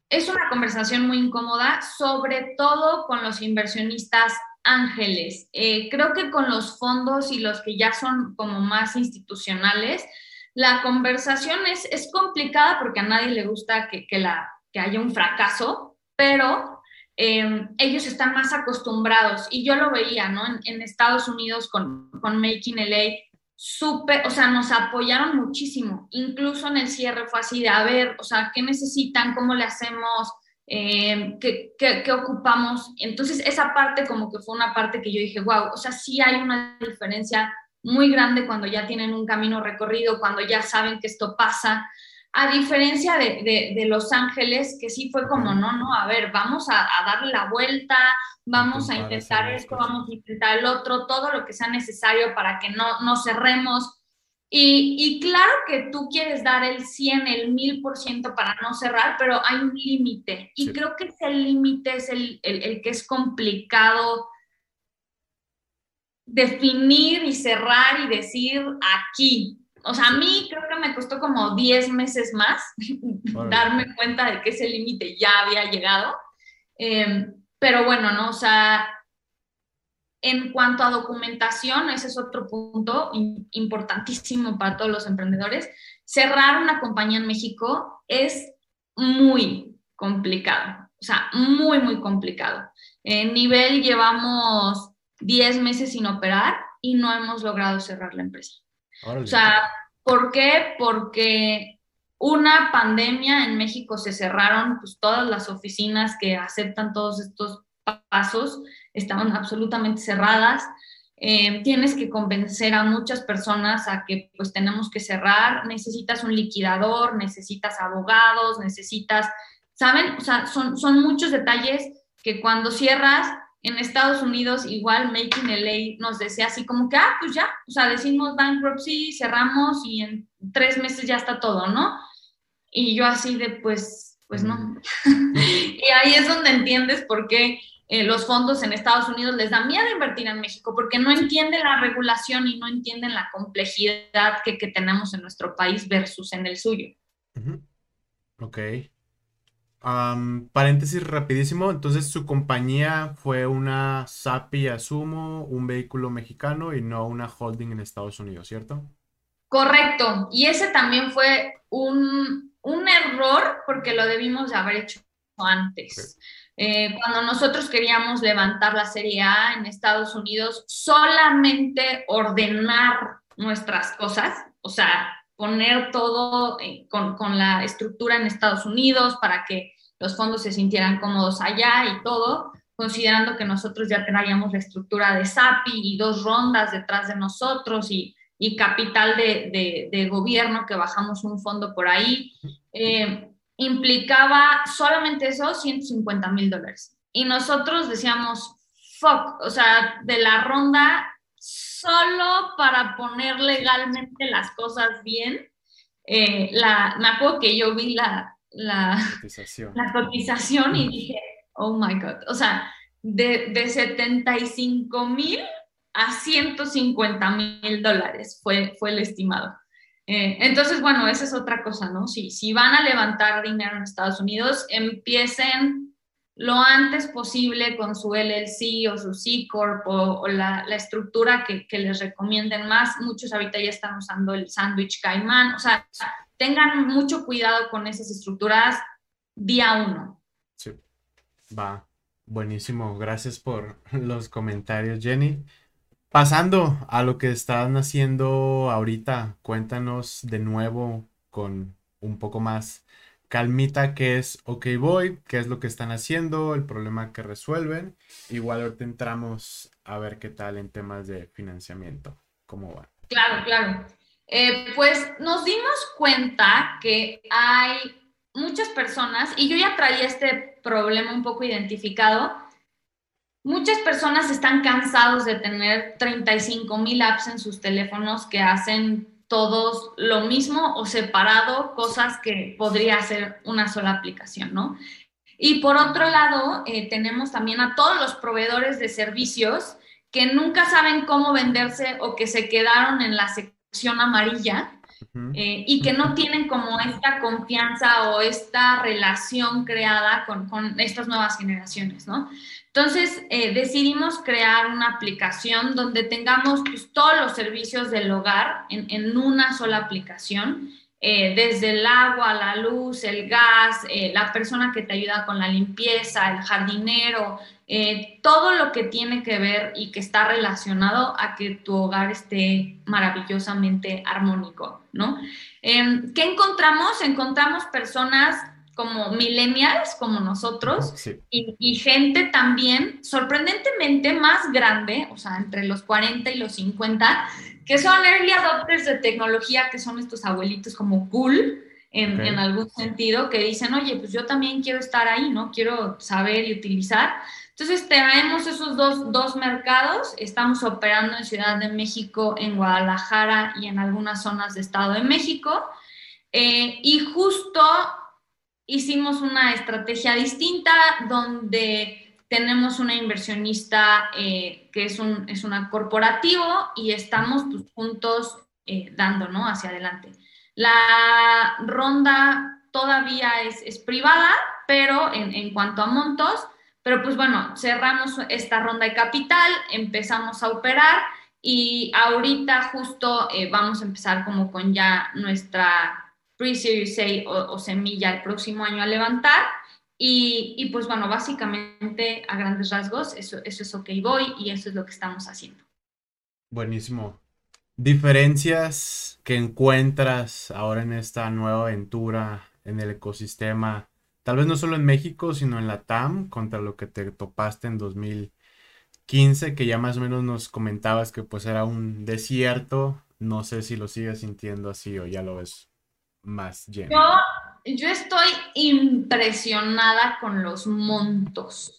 es 0.09 0.29
una 0.29 0.49
conversación 0.49 1.07
muy 1.07 1.17
incómoda, 1.17 1.81
sobre 1.81 2.55
todo 2.57 3.05
con 3.07 3.23
los 3.23 3.41
inversionistas 3.41 4.33
ángeles. 4.63 5.49
Eh, 5.53 5.89
creo 5.89 6.13
que 6.13 6.29
con 6.29 6.49
los 6.49 6.77
fondos 6.77 7.31
y 7.31 7.39
los 7.39 7.61
que 7.61 7.77
ya 7.77 7.93
son 7.93 8.35
como 8.35 8.59
más 8.59 8.95
institucionales, 8.95 10.05
la 10.53 10.81
conversación 10.81 11.65
es, 11.67 11.85
es 11.91 12.11
complicada 12.11 12.79
porque 12.79 12.99
a 12.99 13.03
nadie 13.03 13.29
le 13.29 13.45
gusta 13.45 13.89
que, 13.89 14.07
que, 14.07 14.25
haya 14.79 14.99
un 14.99 15.11
fracaso, 15.11 15.97
pero 16.15 16.76
em, 17.17 17.67
ellos 17.77 18.05
están 18.07 18.33
más 18.33 18.53
acostumbrados 18.53 19.47
y 19.49 19.65
yo 19.65 19.75
lo 19.75 19.91
veía, 19.91 20.29
¿no? 20.29 20.43
En, 20.63 20.81
Estados 20.81 21.27
Unidos 21.27 21.67
con, 21.69 22.09
con 22.21 22.39
Making 22.39 22.77
LA, 22.77 23.15
súper, 23.55 24.25
o 24.25 24.29
sea, 24.29 24.49
nos 24.51 24.71
apoyaron 24.71 25.35
muchísimo, 25.37 26.07
incluso 26.11 26.67
en 26.67 26.77
el 26.77 26.87
cierre 26.87 27.27
fue 27.27 27.39
así 27.39 27.61
de, 27.61 27.69
a 27.69 27.83
ver, 27.83 28.15
o 28.19 28.23
sea, 28.23 28.51
¿qué 28.53 28.61
necesitan? 28.61 29.33
¿Cómo 29.33 29.55
le 29.55 29.63
hacemos? 29.63 30.31
Em, 30.67 31.39
¿qué, 31.39 31.73
qué, 31.77 32.03
qué, 32.03 32.11
ocupamos? 32.11 32.93
Entonces, 32.99 33.39
esa 33.39 33.73
parte 33.73 34.05
como 34.05 34.31
que 34.31 34.39
fue 34.39 34.55
una 34.55 34.73
parte 34.73 35.01
que 35.01 35.11
yo 35.11 35.19
dije, 35.19 35.39
wow, 35.39 35.71
o 35.73 35.77
sea, 35.77 35.91
sí 35.91 36.21
hay 36.21 36.35
una 36.35 36.77
diferencia 36.79 37.53
muy 37.83 38.11
grande 38.11 38.45
cuando 38.45 38.67
ya 38.67 38.85
tienen 38.85 39.13
un 39.13 39.25
camino 39.25 39.61
recorrido, 39.61 40.19
cuando 40.19 40.41
ya 40.41 40.61
saben 40.61 40.99
que 40.99 41.07
esto 41.07 41.35
pasa, 41.37 41.89
a 42.39 42.51
diferencia 42.51 43.17
de, 43.17 43.83
Los 43.87 44.13
Ángeles, 44.13 44.77
que 44.79 44.91
sí 44.91 45.09
fue 45.11 45.27
como, 45.27 45.55
no, 45.55 45.71
no, 45.71 45.91
a 45.91 46.05
ver, 46.05 46.31
vamos 46.31 46.67
a, 46.69 46.87
darle 47.03 47.33
la 47.33 47.49
vuelta, 47.49 47.97
vamos 48.45 48.91
a 48.91 48.95
intentar 48.95 49.51
esto, 49.53 49.75
vamos 49.75 50.07
a 50.07 50.13
intentar 50.13 50.59
el 50.59 50.65
otro, 50.67 51.07
todo 51.07 51.31
lo 51.31 51.45
que 51.45 51.53
sea 51.53 51.67
necesario 51.67 52.35
para 52.35 52.59
que 52.59 52.69
no, 52.69 52.99
no 53.01 53.15
cerremos. 53.15 54.03
Y, 54.51 55.19
claro 55.19 55.51
que 55.65 55.89
tú 55.91 56.09
quieres 56.09 56.43
dar 56.43 56.63
el 56.63 56.85
100, 56.85 57.25
el 57.25 57.55
1000% 57.55 58.35
para 58.35 58.55
no 58.61 58.75
cerrar, 58.75 59.15
pero 59.17 59.41
hay 59.43 59.55
un 59.55 59.73
límite. 59.73 60.51
Y 60.55 60.71
creo 60.71 60.95
que 60.95 61.05
ese 61.05 61.31
límite 61.31 61.95
es 61.95 62.09
el, 62.09 62.39
el, 62.43 62.81
que 62.83 62.91
es 62.91 63.07
complicado 63.07 64.27
definir 66.23 67.23
y 67.23 67.33
cerrar 67.33 67.99
y 68.01 68.15
decir 68.15 68.63
aquí. 68.95 69.57
O 69.87 69.93
sea, 69.93 70.07
a 70.09 70.11
mí 70.11 70.47
creo 70.49 70.63
que 70.69 70.79
me 70.79 70.93
costó 70.93 71.19
como 71.19 71.55
10 71.55 71.89
meses 71.89 72.33
más 72.33 72.61
darme 73.49 73.95
cuenta 73.95 74.29
de 74.29 74.41
que 74.41 74.49
ese 74.49 74.67
límite 74.67 75.17
ya 75.17 75.29
había 75.45 75.71
llegado. 75.71 76.15
Em, 76.77 77.33
pero 77.57 77.85
bueno, 77.85 78.11
¿no? 78.11 78.29
O 78.29 78.33
sea, 78.33 78.87
en 80.21 80.51
cuanto 80.51 80.83
a 80.83 80.91
documentación, 80.91 81.89
ese 81.89 82.07
es 82.07 82.17
otro 82.17 82.47
punto 82.47 83.11
importantísimo 83.51 84.57
para 84.57 84.77
todos 84.77 84.91
los 84.91 85.07
emprendedores. 85.07 85.69
Cerrar 86.03 86.61
una 86.61 86.79
compañía 86.79 87.19
en 87.19 87.27
México 87.27 88.03
es 88.07 88.51
muy 88.95 89.75
complicado, 89.95 90.89
o 90.99 91.03
sea, 91.03 91.29
muy, 91.33 91.79
muy 91.79 92.01
complicado. 92.01 92.69
En 93.03 93.33
nivel 93.33 93.83
llevamos 93.83 94.91
10 95.19 95.61
meses 95.61 95.91
sin 95.91 96.05
operar 96.05 96.55
y 96.81 96.95
no 96.95 97.13
hemos 97.13 97.43
logrado 97.43 97.79
cerrar 97.79 98.13
la 98.13 98.23
empresa. 98.23 98.53
O 99.03 99.27
sea, 99.27 99.69
¿por 100.03 100.31
qué? 100.31 100.75
Porque 100.77 101.79
una 102.19 102.71
pandemia 102.71 103.45
en 103.45 103.57
México 103.57 103.97
se 103.97 104.11
cerraron 104.11 104.79
pues, 104.79 104.97
todas 104.99 105.27
las 105.27 105.49
oficinas 105.49 106.15
que 106.19 106.35
aceptan 106.35 106.93
todos 106.93 107.21
estos 107.21 107.61
pasos 108.09 108.59
estaban 108.93 109.35
absolutamente 109.35 110.01
cerradas. 110.01 110.63
Eh, 111.19 111.63
tienes 111.63 111.95
que 111.95 112.09
convencer 112.09 112.73
a 112.73 112.83
muchas 112.83 113.21
personas 113.21 113.87
a 113.87 114.03
que 114.05 114.31
pues 114.37 114.53
tenemos 114.53 114.91
que 114.91 114.99
cerrar, 114.99 115.65
necesitas 115.65 116.23
un 116.23 116.35
liquidador, 116.35 117.15
necesitas 117.15 117.79
abogados, 117.79 118.59
necesitas, 118.59 119.27
¿saben? 119.73 120.15
O 120.17 120.21
sea, 120.21 120.45
son, 120.45 120.77
son 120.77 121.01
muchos 121.01 121.31
detalles 121.31 121.87
que 122.21 122.39
cuando 122.39 122.69
cierras 122.69 123.27
en 123.63 123.77
Estados 123.77 124.21
Unidos, 124.21 124.65
igual 124.65 125.11
Making 125.11 125.47
LA 125.47 125.97
nos 125.99 126.19
decía 126.19 126.47
así 126.47 126.65
como 126.65 126.89
que, 126.89 126.97
ah, 126.97 127.17
pues 127.19 127.33
ya, 127.33 127.49
o 127.67 127.71
sea, 127.71 127.89
decimos 127.89 128.35
bankruptcy, 128.35 129.11
cerramos 129.13 129.77
y 129.85 130.01
en 130.01 130.29
tres 130.53 130.77
meses 130.77 131.05
ya 131.05 131.17
está 131.17 131.39
todo, 131.39 131.67
¿no? 131.67 131.97
Y 132.71 132.95
yo 132.95 133.05
así 133.05 133.35
de, 133.35 133.49
pues, 133.49 134.19
pues 134.27 134.43
no. 134.43 134.75
y 135.05 135.83
ahí 136.03 136.13
es 136.13 136.27
donde 136.27 136.51
entiendes 136.51 137.03
por 137.05 137.27
qué 137.27 137.59
eh, 137.89 138.03
los 138.03 138.25
fondos 138.25 138.63
en 138.63 138.73
Estados 138.73 139.07
Unidos 139.07 139.35
les 139.35 139.49
da 139.49 139.65
miedo 139.65 139.89
invertir 139.91 140.27
en 140.27 140.41
México 140.41 140.75
porque 140.75 140.99
no 140.99 141.09
entienden 141.09 141.61
la 141.61 141.79
regulación 141.79 142.45
y 142.47 142.59
no 142.59 142.67
entienden 142.67 143.13
la 143.13 143.29
complejidad 143.31 144.39
que, 144.43 144.57
tenemos 144.73 145.13
en 145.13 145.21
nuestro 145.21 145.55
país 145.55 145.87
versus 145.87 146.33
en 146.33 146.45
el 146.45 146.57
suyo. 146.57 146.89
Ok. 148.39 148.59
Paréntesis 150.51 151.01
rapidísimo, 151.05 151.71
entonces 151.71 152.09
su 152.09 152.25
compañía 152.25 153.13
fue 153.15 153.47
una 153.47 154.05
SAPI 154.07 154.67
Asumo, 154.69 155.45
un 155.45 155.65
vehículo 155.65 156.09
mexicano 156.09 156.73
y 156.73 156.81
no 156.81 157.05
una 157.05 157.27
holding 157.27 157.71
en 157.71 157.79
Estados 157.79 158.19
Unidos, 158.19 158.47
¿cierto? 158.47 158.83
Correcto, 159.47 160.27
y 160.31 160.47
ese 160.47 160.71
también 160.71 161.11
fue 161.11 161.53
un, 161.69 162.51
error 162.63 163.63
porque 163.65 163.93
lo 163.93 164.05
debimos 164.05 164.49
de 164.49 164.57
haber 164.57 164.75
hecho 164.77 164.99
antes. 165.37 166.19
Eh, 166.57 166.93
cuando 166.95 167.21
nosotros 167.21 167.69
queríamos 167.69 168.21
levantar 168.21 168.73
la 168.73 168.85
Serie 168.85 169.21
A 169.21 169.53
en 169.53 169.65
Estados 169.65 170.15
Unidos, 170.15 170.65
solamente 170.67 172.03
ordenar 172.07 173.19
nuestras 173.37 173.91
cosas, 173.93 174.33
o 174.61 174.69
sea, 174.69 175.13
poner 175.37 175.91
todo 175.91 176.59
eh, 176.59 176.87
con, 176.89 177.15
con, 177.15 177.37
la 177.37 177.63
estructura 177.63 178.15
en 178.15 178.25
Estados 178.25 178.65
Unidos 178.65 179.17
para 179.21 179.45
que 179.47 179.76
los 179.99 180.15
fondos 180.15 180.43
se 180.43 180.51
sintieran 180.51 180.99
cómodos 180.99 181.41
allá 181.41 181.85
y 181.85 182.03
todo, 182.03 182.51
considerando 182.75 183.35
que 183.35 183.45
nosotros 183.45 183.89
ya 183.89 184.05
teníamos 184.05 184.51
la 184.51 184.59
estructura 184.59 185.15
de 185.15 185.25
SAPI 185.25 185.71
y 185.73 185.97
dos 185.97 186.23
rondas 186.23 186.71
detrás 186.71 187.07
de 187.07 187.15
nosotros 187.15 187.89
y, 187.89 188.15
y 188.37 188.55
capital 188.55 189.17
de, 189.17 189.89
de, 189.91 190.09
gobierno 190.09 190.65
que 190.67 190.75
bajamos 190.75 191.23
un 191.23 191.39
fondo 191.39 191.73
por 191.73 191.87
ahí. 191.87 192.31
Eh, 192.71 193.31
implicaba 193.57 194.61
solamente 194.77 195.27
eso, 195.27 195.53
150 195.53 196.31
mil 196.31 196.49
dólares. 196.49 196.95
Y 197.11 197.25
nosotros 197.25 197.89
decíamos, 197.89 198.55
fuck, 198.99 199.41
o 199.41 199.49
sea, 199.49 199.99
de 200.03 200.19
la 200.19 200.43
ronda 200.43 201.11
solo 201.35 202.51
para 202.57 202.95
poner 202.95 203.39
legalmente 203.39 204.29
las 204.29 204.51
cosas 204.51 205.03
bien. 205.03 205.49
Eh, 206.05 206.49
la, 206.53 206.95
me 206.99 207.07
acuerdo 207.07 207.39
que 207.39 207.57
yo 207.57 207.73
vi 207.73 207.95
la, 207.95 208.36
la, 208.51 208.97
cotización. 209.21 209.73
la 209.75 209.93
cotización 209.93 210.75
y 210.75 210.87
dije, 210.89 211.21
oh 211.53 211.77
my 211.77 211.95
God, 211.99 212.17
o 212.27 212.33
sea, 212.33 212.71
de, 213.01 213.51
de 213.53 213.69
75 213.69 215.05
mil 215.07 215.39
a 215.93 216.11
150 216.11 217.31
mil 217.31 217.81
dólares 217.81 218.39
fue, 218.43 218.75
fue 218.79 218.91
el 218.91 218.99
estimado. 218.99 219.55
Eh, 220.05 220.37
entonces, 220.39 220.79
bueno, 220.79 221.07
esa 221.07 221.25
es 221.25 221.33
otra 221.33 221.63
cosa, 221.63 221.89
¿no? 221.91 222.07
Si, 222.07 222.29
si 222.29 222.53
van 222.53 222.73
a 222.73 222.83
levantar 222.83 223.43
dinero 223.43 223.75
en 223.75 223.83
Estados 223.83 224.21
Unidos, 224.21 224.65
empiecen 224.69 225.95
lo 226.35 226.53
antes 226.53 227.07
posible 227.07 227.75
con 227.77 227.95
su 227.95 228.13
LLC 228.13 228.89
o 228.91 228.97
su 228.97 229.13
C 229.13 229.47
Corp 229.49 229.87
o, 229.87 230.27
la, 230.27 230.63
la, 230.67 230.75
estructura 230.75 231.43
que, 231.45 231.67
que, 231.67 231.79
les 231.79 231.99
recomienden 231.99 232.67
más. 232.67 232.97
Muchos 233.01 233.33
ahorita 233.33 233.59
ya 233.59 233.71
están 233.71 233.97
usando 233.97 234.35
el 234.35 234.47
Sandwich 234.49 235.01
Caimán. 235.01 235.55
O 235.55 235.59
sea, 235.59 235.87
tengan 236.37 236.87
mucho 236.87 237.25
cuidado 237.25 237.69
con 237.69 237.87
esas 237.87 238.09
estructuras 238.09 238.79
día 239.35 239.85
uno. 239.87 240.21
Sí, 240.55 240.71
va. 241.57 241.87
Buenísimo. 242.25 242.97
Gracias 242.97 243.39
por 243.39 243.79
los 243.91 244.29
comentarios, 244.29 244.99
Jenny. 245.01 245.43
Pasando 246.09 246.77
a 246.89 247.03
lo 247.03 247.17
que 247.17 247.31
están 247.31 247.77
haciendo 247.77 248.69
ahorita, 248.71 249.37
cuéntanos 249.41 250.19
de 250.23 250.39
nuevo 250.39 251.07
con 251.29 251.75
un 251.99 252.19
poco 252.19 252.39
más 252.39 252.85
calmita 253.27 253.93
qué 253.93 254.17
es 254.17 254.39
OK 254.45 254.67
Boy, 254.79 255.19
qué 255.27 255.37
es 255.37 255.47
lo 255.47 255.59
que 255.59 255.67
están 255.67 255.91
haciendo, 255.91 256.55
el 256.55 256.65
problema 256.65 257.11
que 257.11 257.23
resuelven. 257.23 257.95
Igual 258.29 258.61
ahorita 258.61 258.83
entramos 258.83 259.71
a 259.83 259.97
ver 259.97 260.17
qué 260.19 260.29
tal 260.29 260.57
en 260.57 260.69
temas 260.69 261.07
de 261.07 261.27
financiamiento, 261.27 262.17
cómo 262.45 262.73
va. 262.73 262.89
Claro, 263.09 263.43
claro. 263.43 263.85
Eh, 264.27 264.73
pues 264.75 265.11
nos 265.19 265.45
dimos 265.45 265.93
cuenta 265.97 266.77
que 266.81 267.21
hay 267.29 267.95
muchas 268.33 268.69
personas, 268.69 269.33
y 269.37 269.47
yo 269.49 269.55
ya 269.55 269.75
traía 269.75 270.03
este 270.03 270.59
problema 270.61 271.13
un 271.13 271.23
poco 271.23 271.43
identificado, 271.43 272.47
Muchas 273.47 273.77
personas 273.79 274.29
están 274.29 274.61
cansados 274.61 275.23
de 275.23 275.35
tener 275.35 275.95
35 275.99 276.77
mil 276.79 277.01
apps 277.01 277.27
en 277.27 277.39
sus 277.39 277.61
teléfonos 277.61 278.25
que 278.25 278.41
hacen 278.41 279.07
todos 279.29 279.93
lo 279.95 280.25
mismo 280.25 280.75
o 280.75 280.85
separado, 280.85 281.73
cosas 281.73 282.19
que 282.21 282.55
podría 282.57 282.97
hacer 282.97 283.39
una 283.45 283.69
sola 283.69 283.91
aplicación, 283.91 284.53
¿no? 284.53 284.77
Y 285.37 285.61
por 285.61 285.77
otro 285.77 286.09
lado, 286.09 286.63
eh, 286.65 286.89
tenemos 286.89 287.31
también 287.31 287.61
a 287.61 287.73
todos 287.75 287.95
los 288.01 288.15
proveedores 288.15 288.79
de 288.79 288.89
servicios 288.89 289.77
que 290.11 290.33
nunca 290.33 290.65
saben 290.65 291.05
cómo 291.05 291.31
venderse 291.31 291.95
o 292.01 292.17
que 292.17 292.27
se 292.27 292.49
quedaron 292.49 293.01
en 293.01 293.15
la 293.15 293.29
sección 293.29 293.56
amarilla 293.85 294.71
eh, 295.33 295.63
y 295.67 295.81
que 295.81 295.93
no 295.93 296.13
tienen 296.13 296.47
como 296.47 296.79
esta 296.79 297.19
confianza 297.19 298.09
o 298.09 298.21
esta 298.21 298.81
relación 298.81 299.65
creada 299.65 300.25
con, 300.25 300.47
con 300.49 300.79
estas 300.79 301.07
nuevas 301.07 301.37
generaciones, 301.37 302.07
¿no? 302.07 302.29
Entonces, 302.77 303.23
eh, 303.31 303.55
decidimos 303.55 304.19
crear 304.19 304.67
una 304.67 304.89
aplicación 304.89 305.75
donde 305.75 306.03
tengamos 306.03 306.61
pues, 306.63 306.93
todos 306.93 307.13
los 307.19 307.35
servicios 307.35 307.89
del 307.89 308.11
hogar 308.11 308.65
en, 308.69 309.17
una 309.17 309.57
sola 309.57 309.77
aplicación, 309.77 310.69
eh, 310.99 311.35
desde 311.35 311.71
el 311.71 311.85
agua, 311.85 312.33
la 312.33 312.55
luz, 312.55 313.03
el 313.03 313.29
gas, 313.29 313.85
eh, 313.89 314.11
la 314.13 314.31
persona 314.31 314.71
que 314.73 314.81
te 314.81 314.93
ayuda 314.93 315.25
con 315.25 315.39
la 315.39 315.47
limpieza, 315.47 316.31
el 316.31 316.43
jardinero, 316.43 317.39
todo 318.21 318.53
lo 318.53 318.71
que 318.71 318.85
tiene 318.85 319.23
que 319.23 319.39
ver 319.39 319.73
y 319.75 319.91
que 319.91 319.99
está 319.99 320.25
relacionado 320.25 321.13
a 321.19 321.35
que 321.35 321.55
tu 321.55 321.75
hogar 321.75 322.09
esté 322.09 322.77
maravillosamente 322.85 324.03
armónico, 324.05 324.83
¿no? 324.93 325.19
Em, 325.61 326.13
¿Qué 326.13 326.23
encontramos? 326.23 327.01
Encontramos 327.01 327.65
personas 327.65 328.37
como 328.77 329.09
millennials 329.09 329.95
como 329.95 330.19
nosotros 330.19 330.93
y, 331.31 331.75
gente 331.75 332.25
también 332.25 333.03
sorprendentemente 333.03 334.13
más 334.13 334.51
grande, 334.53 335.07
o 335.11 335.17
sea, 335.17 335.37
entre 335.37 335.65
los 335.65 335.81
40 335.81 336.29
y 336.29 336.37
los 336.37 336.53
50, 336.53 337.27
que 337.67 337.77
son 337.77 338.03
early 338.05 338.31
adopters 338.31 338.85
de 338.85 338.95
tecnología, 338.95 339.69
que 339.69 339.77
son 339.77 339.99
estos 339.99 340.23
abuelitos 340.23 340.73
como 340.73 341.09
cool 341.09 341.63
en, 341.91 342.21
en 342.21 342.39
algún 342.39 342.69
sentido, 342.69 343.29
que 343.29 343.39
dicen, 343.39 343.73
oye, 343.73 343.97
pues 343.97 344.13
yo 344.13 344.25
también 344.25 344.63
quiero 344.63 344.79
estar 344.79 345.07
ahí, 345.07 345.29
¿no? 345.29 345.51
Quiero 345.51 345.99
saber 345.99 346.47
y 346.47 346.53
utilizar. 346.53 347.15
Entonces, 347.49 347.89
traemos 347.89 348.47
esos 348.47 348.77
dos, 348.77 349.11
dos 349.11 349.35
mercados. 349.35 350.13
Estamos 350.17 350.63
operando 350.63 351.17
en 351.17 351.25
Ciudad 351.25 351.57
de 351.57 351.69
México, 351.69 352.35
en 352.37 352.55
Guadalajara 352.55 353.53
y 353.59 353.67
en 353.67 353.79
algunas 353.79 354.23
zonas 354.23 354.53
de 354.53 354.61
Estado 354.61 354.93
de 354.93 355.03
México. 355.03 355.65
Eh, 356.31 356.79
y 356.83 356.99
justo 356.99 357.61
hicimos 358.65 359.21
una 359.21 359.53
estrategia 359.53 360.13
distinta 360.13 360.71
donde 361.09 362.06
tenemos 362.29 362.79
una 362.79 362.93
inversionista 362.93 364.09
eh, 364.17 364.69
que 364.73 364.85
es 364.85 364.99
un 364.99 365.27
es 365.29 365.43
una 365.43 365.69
corporativo 365.69 366.43
y 366.75 366.91
estamos 366.91 367.43
pues, 367.49 367.63
juntos 367.73 368.37
eh, 368.65 368.91
dando 368.95 369.27
¿no? 369.29 369.47
hacia 369.47 369.69
adelante. 369.69 370.11
La 370.55 371.55
ronda 371.65 372.61
todavía 372.71 373.41
es, 373.43 373.61
es 373.63 373.79
privada, 373.79 374.31
pero 374.67 375.13
en, 375.13 375.33
en 375.33 375.53
cuanto 375.53 375.81
a 375.81 375.85
montos, 375.85 376.47
pero 376.81 377.03
pues 377.03 377.15
bueno, 377.15 377.55
cerramos 377.55 378.17
esta 378.29 378.61
ronda 378.61 378.85
de 378.85 378.93
capital, 378.93 379.51
empezamos 379.71 380.41
a 380.43 380.49
operar 380.49 381.03
y 381.41 381.91
ahorita 381.95 382.63
justo 382.73 383.29
eh, 383.33 383.49
vamos 383.49 383.81
a 383.81 383.85
empezar 383.85 384.25
como 384.25 384.51
con 384.51 384.73
ya 384.73 385.11
nuestra 385.15 386.13
pre-series 386.35 386.99
A 386.99 387.29
o, 387.29 387.57
semilla 387.59 388.11
el 388.11 388.21
próximo 388.21 388.63
año 388.63 388.83
a 388.83 388.85
levantar. 388.85 389.43
Y, 389.97 390.55
y, 390.57 390.69
pues 390.69 390.87
bueno, 390.87 391.09
básicamente 391.09 392.23
a 392.27 392.37
grandes 392.37 392.69
rasgos, 392.69 393.15
eso, 393.15 393.37
eso 393.43 393.63
es 393.63 393.73
OK 393.73 393.89
Voy 394.03 394.33
y 394.37 394.51
eso 394.51 394.69
es 394.69 394.75
lo 394.75 394.85
que 394.85 394.91
estamos 394.91 395.27
haciendo. 395.27 395.63
Buenísimo. 396.51 397.19
Diferencias 397.75 399.19
que 399.23 399.35
encuentras 399.35 400.51
ahora 400.51 400.83
en 400.83 400.93
esta 400.93 401.29
nueva 401.29 401.63
aventura 401.63 402.49
en 402.63 402.79
el 402.79 402.91
ecosistema 402.91 403.89
tal 404.27 404.35
vez 404.35 404.45
no 404.45 404.57
solo 404.57 404.75
en 404.75 404.83
México, 404.83 405.33
sino 405.33 405.57
en 405.57 405.67
la 405.67 405.83
TAM, 405.83 406.27
contra 406.27 406.59
lo 406.59 406.75
que 406.75 406.85
te 406.85 407.11
topaste 407.11 407.67
en 407.67 407.77
2015, 407.77 409.55
que 409.55 409.65
ya 409.65 409.77
más 409.77 409.95
o 409.95 410.01
menos 410.01 410.21
nos 410.21 410.49
comentabas 410.49 411.13
que 411.13 411.23
pues 411.23 411.45
era 411.45 411.63
un 411.63 412.03
desierto. 412.03 413.01
No 413.19 413.45
sé 413.45 413.61
si 413.61 413.77
lo 413.77 413.87
sigues 413.87 414.19
sintiendo 414.19 414.69
así 414.69 414.99
o 414.99 415.05
ya 415.07 415.21
lo 415.21 415.37
ves 415.37 415.69
más 416.23 416.67
lleno. 416.67 416.91
Yo, 416.91 416.99
yo 417.75 417.89
estoy 417.89 418.27
impresionada 418.53 420.17
con 420.21 420.43
los 420.43 420.67
montos. 420.67 421.73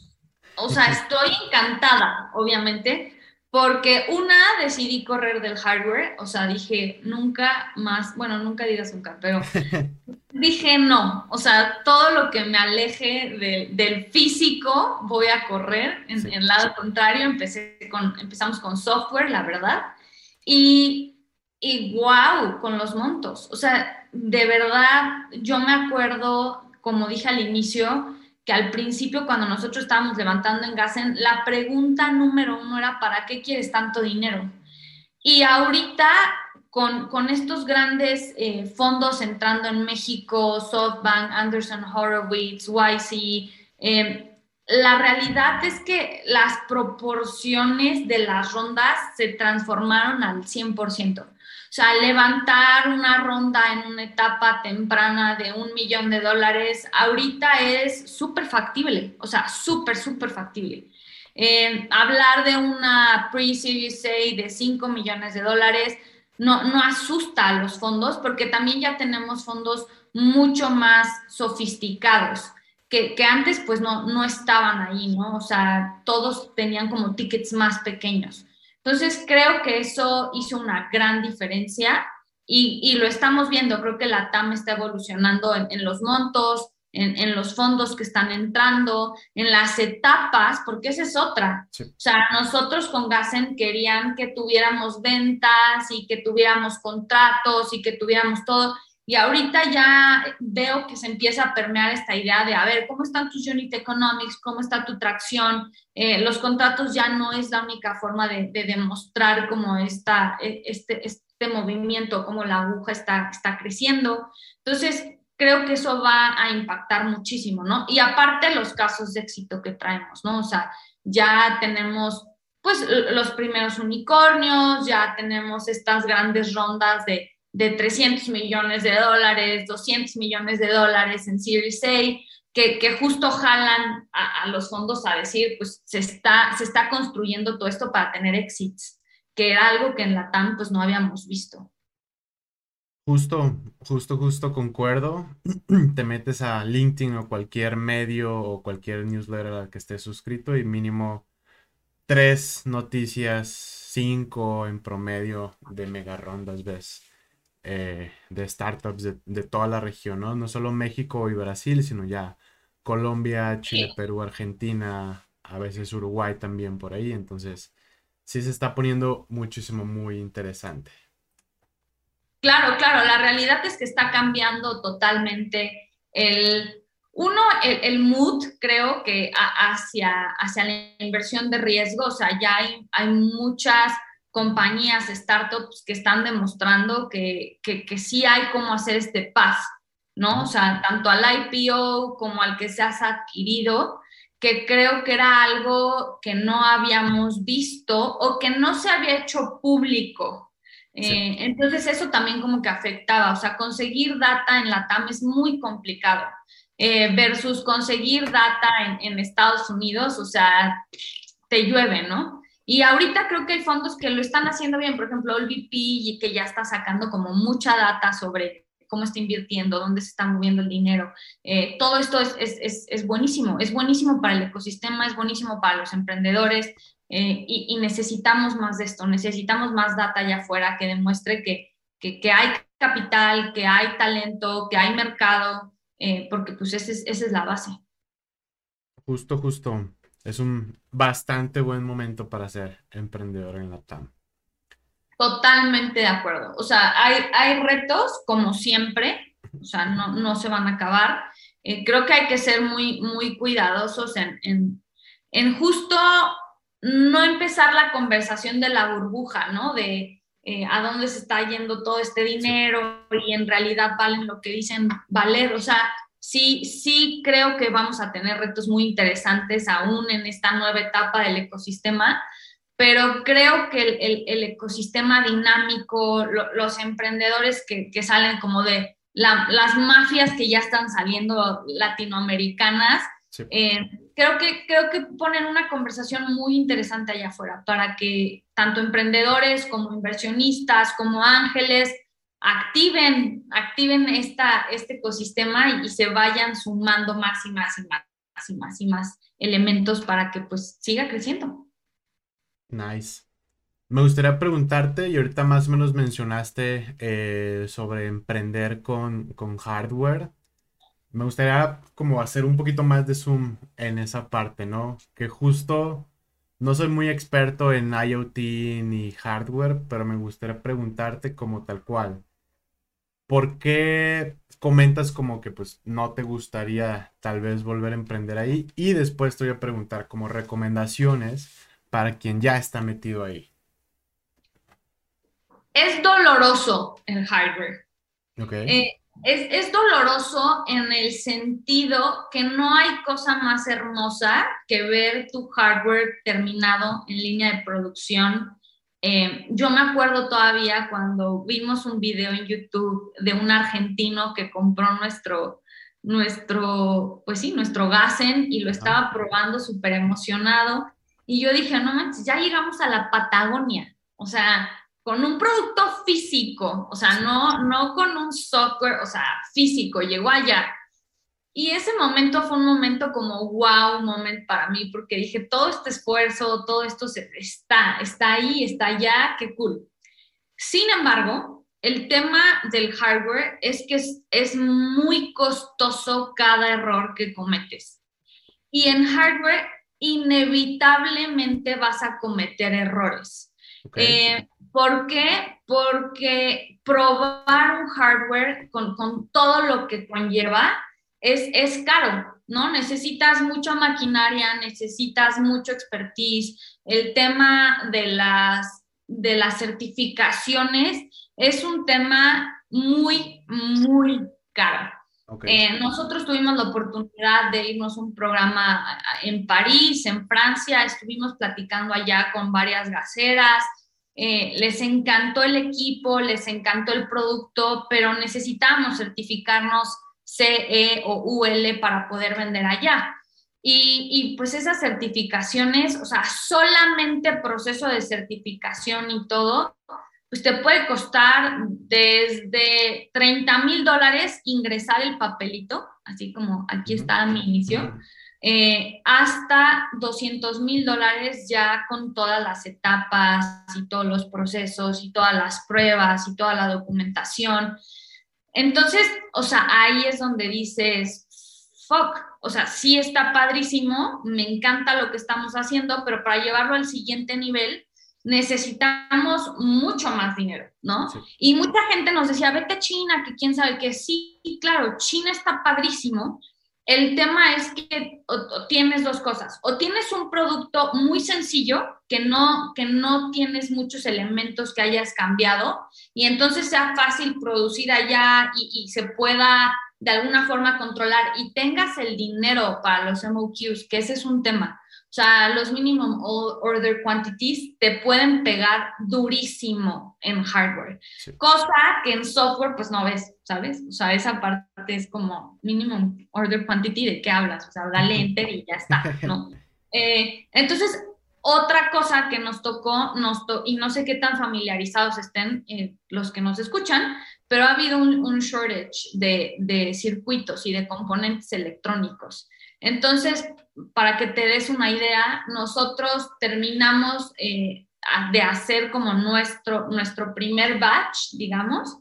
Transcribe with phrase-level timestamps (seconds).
[0.57, 3.18] O sea, estoy encantada, obviamente,
[3.51, 9.18] porque una, decidí correr del hardware, o sea, dije, nunca más, bueno, nunca digas nunca,
[9.20, 9.40] pero
[10.33, 16.31] dije no, o sea, todo lo que me aleje del físico voy a correr, en,
[16.31, 19.83] el lado contrario, empecé con, empezamos con software, la verdad,
[20.44, 21.24] y,
[21.59, 27.40] y wow, con los montos, o sea, de verdad, yo me acuerdo, como dije al
[27.40, 32.99] inicio, que al principio cuando nosotros estábamos levantando en Gasen, la pregunta número uno era,
[32.99, 34.51] ¿para qué quieres tanto dinero?
[35.23, 36.09] Y ahorita,
[36.71, 44.29] con, con estos grandes eh, fondos entrando en México, SoftBank, Anderson Horowitz, YC, eh,
[44.68, 51.27] la realidad es que las proporciones de las rondas se transformaron al 100%.
[51.69, 57.61] O sea, levantar una ronda en una etapa temprana de un millón de dólares, ahorita
[57.61, 60.89] es súper factible, o sea, súper, súper factible.
[61.35, 65.97] Eh, hablar de una pre-Series A de 5 millones de dólares
[66.39, 72.51] no, no asusta a los fondos porque también ya tenemos fondos mucho más sofisticados.
[72.89, 75.37] Que, que, antes pues no, no estaban ahí, ¿no?
[75.37, 78.47] O sea, todos tenían como tickets más pequeños.
[78.90, 82.07] Entonces, creo que eso hizo una gran diferencia
[82.46, 83.83] y, lo estamos viendo.
[83.83, 89.14] Creo que la TAM está evolucionando en, los montos, en, los fondos que están entrando,
[89.35, 91.68] en las etapas, porque esa es otra.
[91.79, 97.92] O sea, nosotros con Gasen querían que tuviéramos ventas y que tuviéramos contratos y que
[97.92, 98.74] tuviéramos todo.
[99.09, 103.05] Y ahorita ya veo que se empieza a permear esta idea de, a ver, ¿cómo
[103.05, 104.37] están tus unit economics?
[104.37, 105.73] ¿Cómo está tu tracción?
[105.94, 111.07] Eh, los contratos ya no es la única forma de, demostrar cómo está e, este,
[111.07, 114.29] este movimiento, cómo la aguja está, está creciendo.
[114.62, 115.03] Entonces,
[115.38, 117.87] creo que eso va a impactar muchísimo, ¿no?
[117.88, 120.40] Y aparte los casos de éxito que traemos, ¿no?
[120.40, 120.71] O sea,
[121.03, 122.27] ya tenemos
[122.61, 129.67] pues los primeros unicornios, ya tenemos estas grandes rondas de de 300 millones de dólares,
[129.67, 132.19] 200 millones de dólares en Series A,
[132.53, 137.59] que, que justo jalan a, los fondos a decir, pues se está, se está construyendo
[137.59, 139.01] todo esto para tener exits,
[139.35, 141.71] que era algo que en la TAM pues no habíamos visto.
[143.07, 145.27] Justo, justo, justo concuerdo.
[145.95, 150.65] Te metes a LinkedIn o cualquier medio o cualquier newsletter al que estés suscrito y
[150.65, 151.27] mínimo
[152.05, 157.08] tres noticias, cinco en promedio de mega rondas ves
[157.71, 160.35] eh, de startups de, toda la región, ¿no?
[160.35, 162.39] No solo México y Brasil, sino ya
[162.83, 167.13] Colombia, Chile, Perú, Argentina, a veces Uruguay también por ahí.
[167.13, 167.75] Entonces,
[168.25, 170.91] sí se está poniendo muchísimo, muy interesante.
[172.41, 179.31] Claro, claro, la realidad es que está cambiando totalmente el, uno, el, mood, creo que
[179.35, 183.93] hacia, hacia la inversión de riesgo, o sea, ya hay, hay muchas
[184.31, 189.67] compañías, startups que están demostrando que, que, sí hay cómo hacer este pass,
[190.14, 190.43] ¿no?
[190.43, 194.01] O sea, tanto al IPO como al que se has adquirido,
[194.38, 199.59] que creo que era algo que no habíamos visto o que no se había hecho
[199.61, 200.53] público.
[200.95, 205.23] Eh, entonces eso también como que afectaba, o sea, conseguir data en la TAM es
[205.23, 206.27] muy complicado.
[206.77, 210.85] Eh, versus conseguir data en, en Estados Unidos, o sea,
[211.49, 212.38] te llueve, ¿no?
[212.71, 216.19] Y ahorita creo que hay fondos que lo están haciendo bien, por ejemplo, el VP,
[216.21, 220.61] que ya está sacando como mucha data sobre cómo está invirtiendo, dónde se está moviendo
[220.61, 221.15] el dinero.
[221.43, 225.79] Eh, todo esto es, es, es, buenísimo, es buenísimo para el ecosistema, es buenísimo para
[225.79, 226.67] los emprendedores
[227.09, 231.75] eh, y, y, necesitamos más de esto, necesitamos más data allá afuera que demuestre que,
[231.99, 237.03] que, que hay capital, que hay talento, que hay mercado, eh, porque pues esa es,
[237.07, 237.71] esa es la base.
[239.07, 239.89] Justo, justo.
[240.25, 244.13] Es un bastante buen momento para ser emprendedor en la TAM.
[245.17, 246.55] Totalmente de acuerdo.
[246.57, 251.25] O sea, hay, hay retos, como siempre, o sea, no, no se van a acabar.
[251.63, 254.83] Eh, creo que hay que ser muy, muy cuidadosos en, en,
[255.33, 255.97] en, justo
[256.81, 259.75] no empezar la conversación de la burbuja, ¿no?
[259.75, 264.41] De eh, a dónde se está yendo todo este dinero y en realidad valen lo
[264.41, 265.53] que dicen valer.
[265.53, 265.93] O sea,
[266.29, 271.23] sí, sí creo que vamos a tener retos muy interesantes aún en esta nueva etapa
[271.23, 272.23] del ecosistema
[272.77, 279.77] pero creo que el, el, ecosistema dinámico, los emprendedores que, que, salen como de las
[279.77, 283.03] mafias que ya están saliendo latinoamericanas,
[283.51, 283.81] eh,
[284.14, 289.67] creo, que, creo que ponen una conversación muy interesante allá afuera para que tanto emprendedores
[289.67, 291.93] como inversionistas, como ángeles,
[292.40, 298.05] activen, activen esta, este ecosistema y, se vayan sumando más y más y más
[298.48, 301.66] y más y más elementos para que pues siga creciendo.
[302.68, 303.22] Nice.
[303.88, 310.31] Me gustaría preguntarte, y ahorita más o menos mencionaste eh, sobre emprender con, con hardware.
[311.12, 314.98] Me gustaría como hacer un poquito más de zoom en esa parte, ¿no?
[315.14, 316.07] Que justo
[316.59, 318.38] no soy muy experto en IoT
[318.85, 322.24] ni hardware, pero me gustaría preguntarte como tal cual.
[323.29, 328.67] ¿Por qué comentas como que pues no te gustaría tal vez volver a emprender ahí?
[328.75, 331.55] Y después te voy a preguntar como recomendaciones
[331.91, 333.53] para quien ya está metido ahí?
[335.75, 337.87] Es doloroso el hardware.
[338.41, 338.67] Okay.
[338.67, 345.29] Eh, es, es, doloroso en el sentido que no hay cosa más hermosa que ver
[345.31, 348.58] tu hardware terminado en línea de producción.
[349.01, 354.51] Eh, yo me acuerdo todavía cuando vimos un video en YouTube de un argentino que
[354.51, 355.63] compró nuestro,
[356.03, 360.87] nuestro, pues sí, nuestro Gasen y lo estaba probando súper emocionado.
[361.27, 364.69] Y yo dije, no manches, ya llegamos a la Patagonia, o sea,
[365.03, 370.29] con un producto físico, o sea, no, no con un software, o sea, físico, llegó
[370.29, 370.67] allá.
[371.59, 375.68] Y ese momento fue un momento como wow, un momento para mí, porque dije, todo
[375.68, 379.85] este esfuerzo, todo esto se, está, está ahí, está allá, qué cool.
[380.57, 387.35] Sin embargo, el tema del hardware es que es, es muy costoso cada error que
[387.35, 388.05] cometes.
[388.71, 389.66] Y en hardware
[389.99, 393.53] inevitablemente vas a cometer errores.
[393.97, 395.59] Eh, ¿Por qué?
[395.66, 400.85] Porque probar un hardware con, con, todo lo que conlleva
[401.21, 402.71] es, es caro, ¿no?
[402.71, 406.79] Necesitas mucha maquinaria, necesitas mucho expertise.
[406.85, 411.05] El tema de las, de las certificaciones
[411.37, 414.21] es un tema muy, muy
[414.53, 414.91] caro.
[415.45, 421.35] Eh, nosotros tuvimos la oportunidad de irnos a un programa en París, en Francia, estuvimos
[421.39, 423.63] platicando allá con varias gaseras,
[424.15, 429.89] eh, les encantó el equipo, les encantó el producto, pero necesitamos certificarnos
[430.38, 433.14] CE o UL para poder vender allá.
[433.61, 439.77] Y, y, pues esas certificaciones, o sea, solamente proceso de certificación y todo,
[440.31, 447.27] pues te puede costar desde 30 mil dólares ingresar el papelito, así como aquí está
[447.27, 447.98] mi inicio,
[448.40, 455.11] eh, hasta 200 mil dólares ya con todas las etapas y todos los procesos y
[455.11, 457.77] todas las pruebas y toda la documentación.
[458.53, 461.29] Entonces, o sea, ahí es donde dices,
[461.87, 466.75] fuck, o sea, sí está padrísimo, me encanta lo que estamos haciendo, pero para llevarlo
[466.75, 467.87] al siguiente nivel,
[468.25, 471.09] necesitamos mucho más dinero, ¿no?
[471.39, 475.31] Y mucha gente nos decía, vete a China, que quién sabe que sí, claro, China
[475.31, 476.41] está padrísimo.
[476.88, 478.22] El tema es que
[478.70, 484.07] tienes dos cosas, o tienes un producto muy sencillo que no, que no tienes muchos
[484.07, 485.81] elementos que hayas cambiado
[486.14, 489.70] y entonces sea fácil producir allá y, y se pueda
[490.01, 494.42] de alguna forma controlar y tengas el dinero para los MOQs, que ese es un
[494.42, 494.81] tema.
[495.11, 501.01] O sea, los minimum order quantities te pueden pegar durísimo en hardware,
[501.38, 503.83] cosa que en software pues no ves, ¿sabes?
[503.88, 507.66] O sea, esa parte es como minimum order quantity, ¿de qué hablas?
[507.66, 509.51] O sea, dale enter y ya está, ¿no?
[509.90, 511.03] Eh, entonces,
[511.40, 516.31] otra cosa que nos tocó, nos y no sé qué tan familiarizados estén eh, los
[516.31, 517.16] que nos escuchan,
[517.47, 522.49] pero ha habido un, shortage de, circuitos y de componentes electrónicos.
[522.81, 523.49] Entonces,
[523.95, 527.87] para que te des una idea, nosotros terminamos eh,
[528.33, 531.99] de hacer como nuestro, nuestro primer batch, digamos,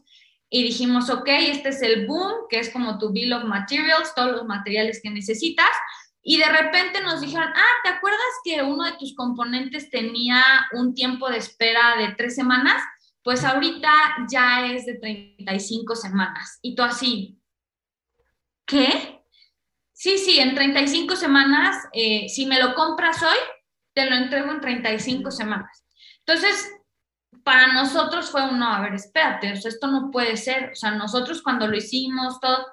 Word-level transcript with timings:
y 0.50 0.62
dijimos, 0.62 1.10
ok, 1.10 1.28
este 1.28 1.70
es 1.70 1.82
el 1.82 2.06
boom, 2.06 2.46
que 2.48 2.58
es 2.58 2.70
como 2.70 2.98
tu 2.98 3.12
bill 3.12 3.34
of 3.34 3.44
materials, 3.44 4.14
todos 4.14 4.32
los 4.32 4.46
materiales 4.46 5.00
que 5.02 5.10
necesitas, 5.10 5.70
y 6.22 6.38
de 6.38 6.46
repente 6.46 7.00
nos 7.02 7.20
dijeron, 7.20 7.48
ah, 7.54 7.74
¿te 7.84 7.90
acuerdas 7.90 8.20
que 8.44 8.62
uno 8.62 8.84
de 8.84 8.92
tus 8.98 9.14
componentes 9.14 9.90
tenía 9.90 10.42
un 10.72 10.94
tiempo 10.94 11.28
de 11.28 11.38
espera 11.38 11.96
de 11.96 12.14
tres 12.16 12.34
semanas? 12.34 12.82
Pues 13.22 13.44
ahorita 13.44 13.90
ya 14.30 14.66
es 14.66 14.86
de 14.86 14.94
35 14.94 15.94
semanas. 15.94 16.58
Y 16.62 16.74
tú 16.74 16.82
así, 16.82 17.40
¿qué? 18.66 19.17
Sí, 19.98 20.16
sí, 20.16 20.38
en 20.38 20.54
35 20.54 21.16
semanas, 21.16 21.88
eh, 21.92 22.28
si 22.28 22.46
me 22.46 22.60
lo 22.60 22.76
compras 22.76 23.20
hoy, 23.20 23.36
te 23.92 24.08
lo 24.08 24.14
entrego 24.14 24.52
en 24.52 24.60
35 24.60 25.32
semanas. 25.32 25.84
Entonces, 26.24 26.70
para 27.42 27.72
nosotros 27.72 28.30
fue 28.30 28.48
uno, 28.48 28.72
a 28.72 28.80
ver, 28.80 28.94
espérate, 28.94 29.52
o 29.52 29.56
sea, 29.56 29.68
esto 29.70 29.88
no 29.88 30.12
puede 30.12 30.36
ser. 30.36 30.70
O 30.70 30.76
sea, 30.76 30.92
nosotros 30.92 31.42
cuando 31.42 31.66
lo 31.66 31.76
hicimos, 31.76 32.38
todo, 32.38 32.64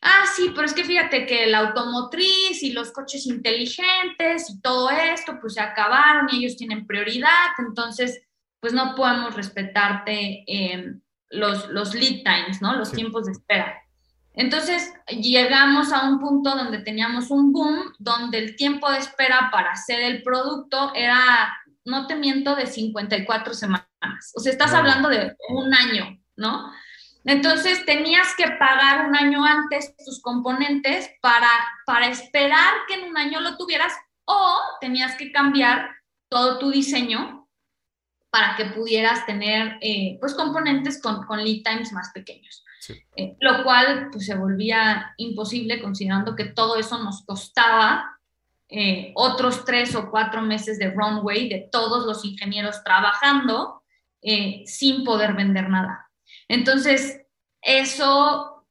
ah, 0.00 0.24
sí, 0.34 0.50
pero 0.54 0.64
es 0.64 0.72
que 0.72 0.84
fíjate 0.84 1.26
que 1.26 1.46
la 1.46 1.58
automotriz 1.58 2.62
y 2.62 2.72
los 2.72 2.90
coches 2.90 3.26
inteligentes 3.26 4.48
y 4.48 4.58
todo 4.62 4.88
esto, 4.88 5.38
pues 5.42 5.52
se 5.52 5.60
acabaron 5.60 6.28
y 6.32 6.38
ellos 6.38 6.56
tienen 6.56 6.86
prioridad, 6.86 7.50
entonces, 7.58 8.22
pues 8.60 8.72
no 8.72 8.94
podemos 8.94 9.34
respetarte 9.34 10.42
em, 10.46 11.02
los, 11.28 11.68
los 11.68 11.94
lead 11.94 12.22
times, 12.24 12.62
¿no? 12.62 12.72
Los 12.78 12.92
tiempos 12.92 13.26
de 13.26 13.32
espera. 13.32 13.82
Entonces 14.34 14.92
llegamos 15.08 15.92
a 15.92 16.08
un 16.08 16.18
punto 16.18 16.54
donde 16.56 16.78
teníamos 16.78 17.30
un 17.30 17.52
boom, 17.52 17.92
donde 17.98 18.38
el 18.38 18.56
tiempo 18.56 18.90
de 18.90 18.98
espera 18.98 19.50
para 19.52 19.72
hacer 19.72 20.00
el 20.00 20.22
producto 20.22 20.92
era, 20.94 21.54
no 21.84 22.06
te 22.06 22.16
miento, 22.16 22.54
de 22.56 22.66
54 22.66 23.54
semanas. 23.54 23.86
O 24.34 24.40
sea, 24.40 24.52
estás 24.52 24.72
hablando 24.72 25.08
de 25.08 25.36
un 25.50 25.74
año, 25.74 26.18
¿no? 26.36 26.72
Entonces 27.24 27.84
tenías 27.84 28.34
que 28.36 28.50
pagar 28.58 29.06
un 29.06 29.14
año 29.14 29.44
antes 29.44 29.94
tus 29.96 30.20
componentes 30.22 31.10
para, 31.20 31.50
para 31.86 32.08
esperar 32.08 32.72
que 32.88 32.94
en 32.94 33.10
un 33.10 33.16
año 33.16 33.40
lo 33.40 33.56
tuvieras 33.56 33.92
o 34.24 34.58
tenías 34.80 35.16
que 35.16 35.30
cambiar 35.30 35.90
todo 36.28 36.58
tu 36.58 36.70
diseño 36.70 37.48
para 38.30 38.56
que 38.56 38.64
pudieras 38.66 39.26
tener 39.26 39.76
eh, 39.82 40.16
pues 40.20 40.34
componentes 40.34 41.00
con, 41.00 41.26
con, 41.26 41.44
lead 41.44 41.62
times 41.62 41.92
más 41.92 42.10
pequeños. 42.12 42.64
Eh, 43.16 43.36
lo 43.40 43.62
cual 43.62 44.08
pues 44.10 44.26
se 44.26 44.34
volvía 44.34 45.14
imposible 45.16 45.80
considerando 45.80 46.34
que 46.34 46.46
todo 46.46 46.76
eso 46.76 47.02
nos 47.02 47.24
costaba 47.24 48.18
eh, 48.68 49.12
otros 49.14 49.64
tres 49.64 49.94
o 49.94 50.10
cuatro 50.10 50.42
meses 50.42 50.78
de 50.78 50.90
runway 50.90 51.48
de 51.48 51.68
todos 51.70 52.06
los 52.06 52.24
ingenieros 52.24 52.82
trabajando 52.82 53.82
sin 54.66 55.02
poder 55.02 55.34
vender 55.34 55.68
nada. 55.68 56.08
Entonces, 56.46 57.22
eso 57.60 58.64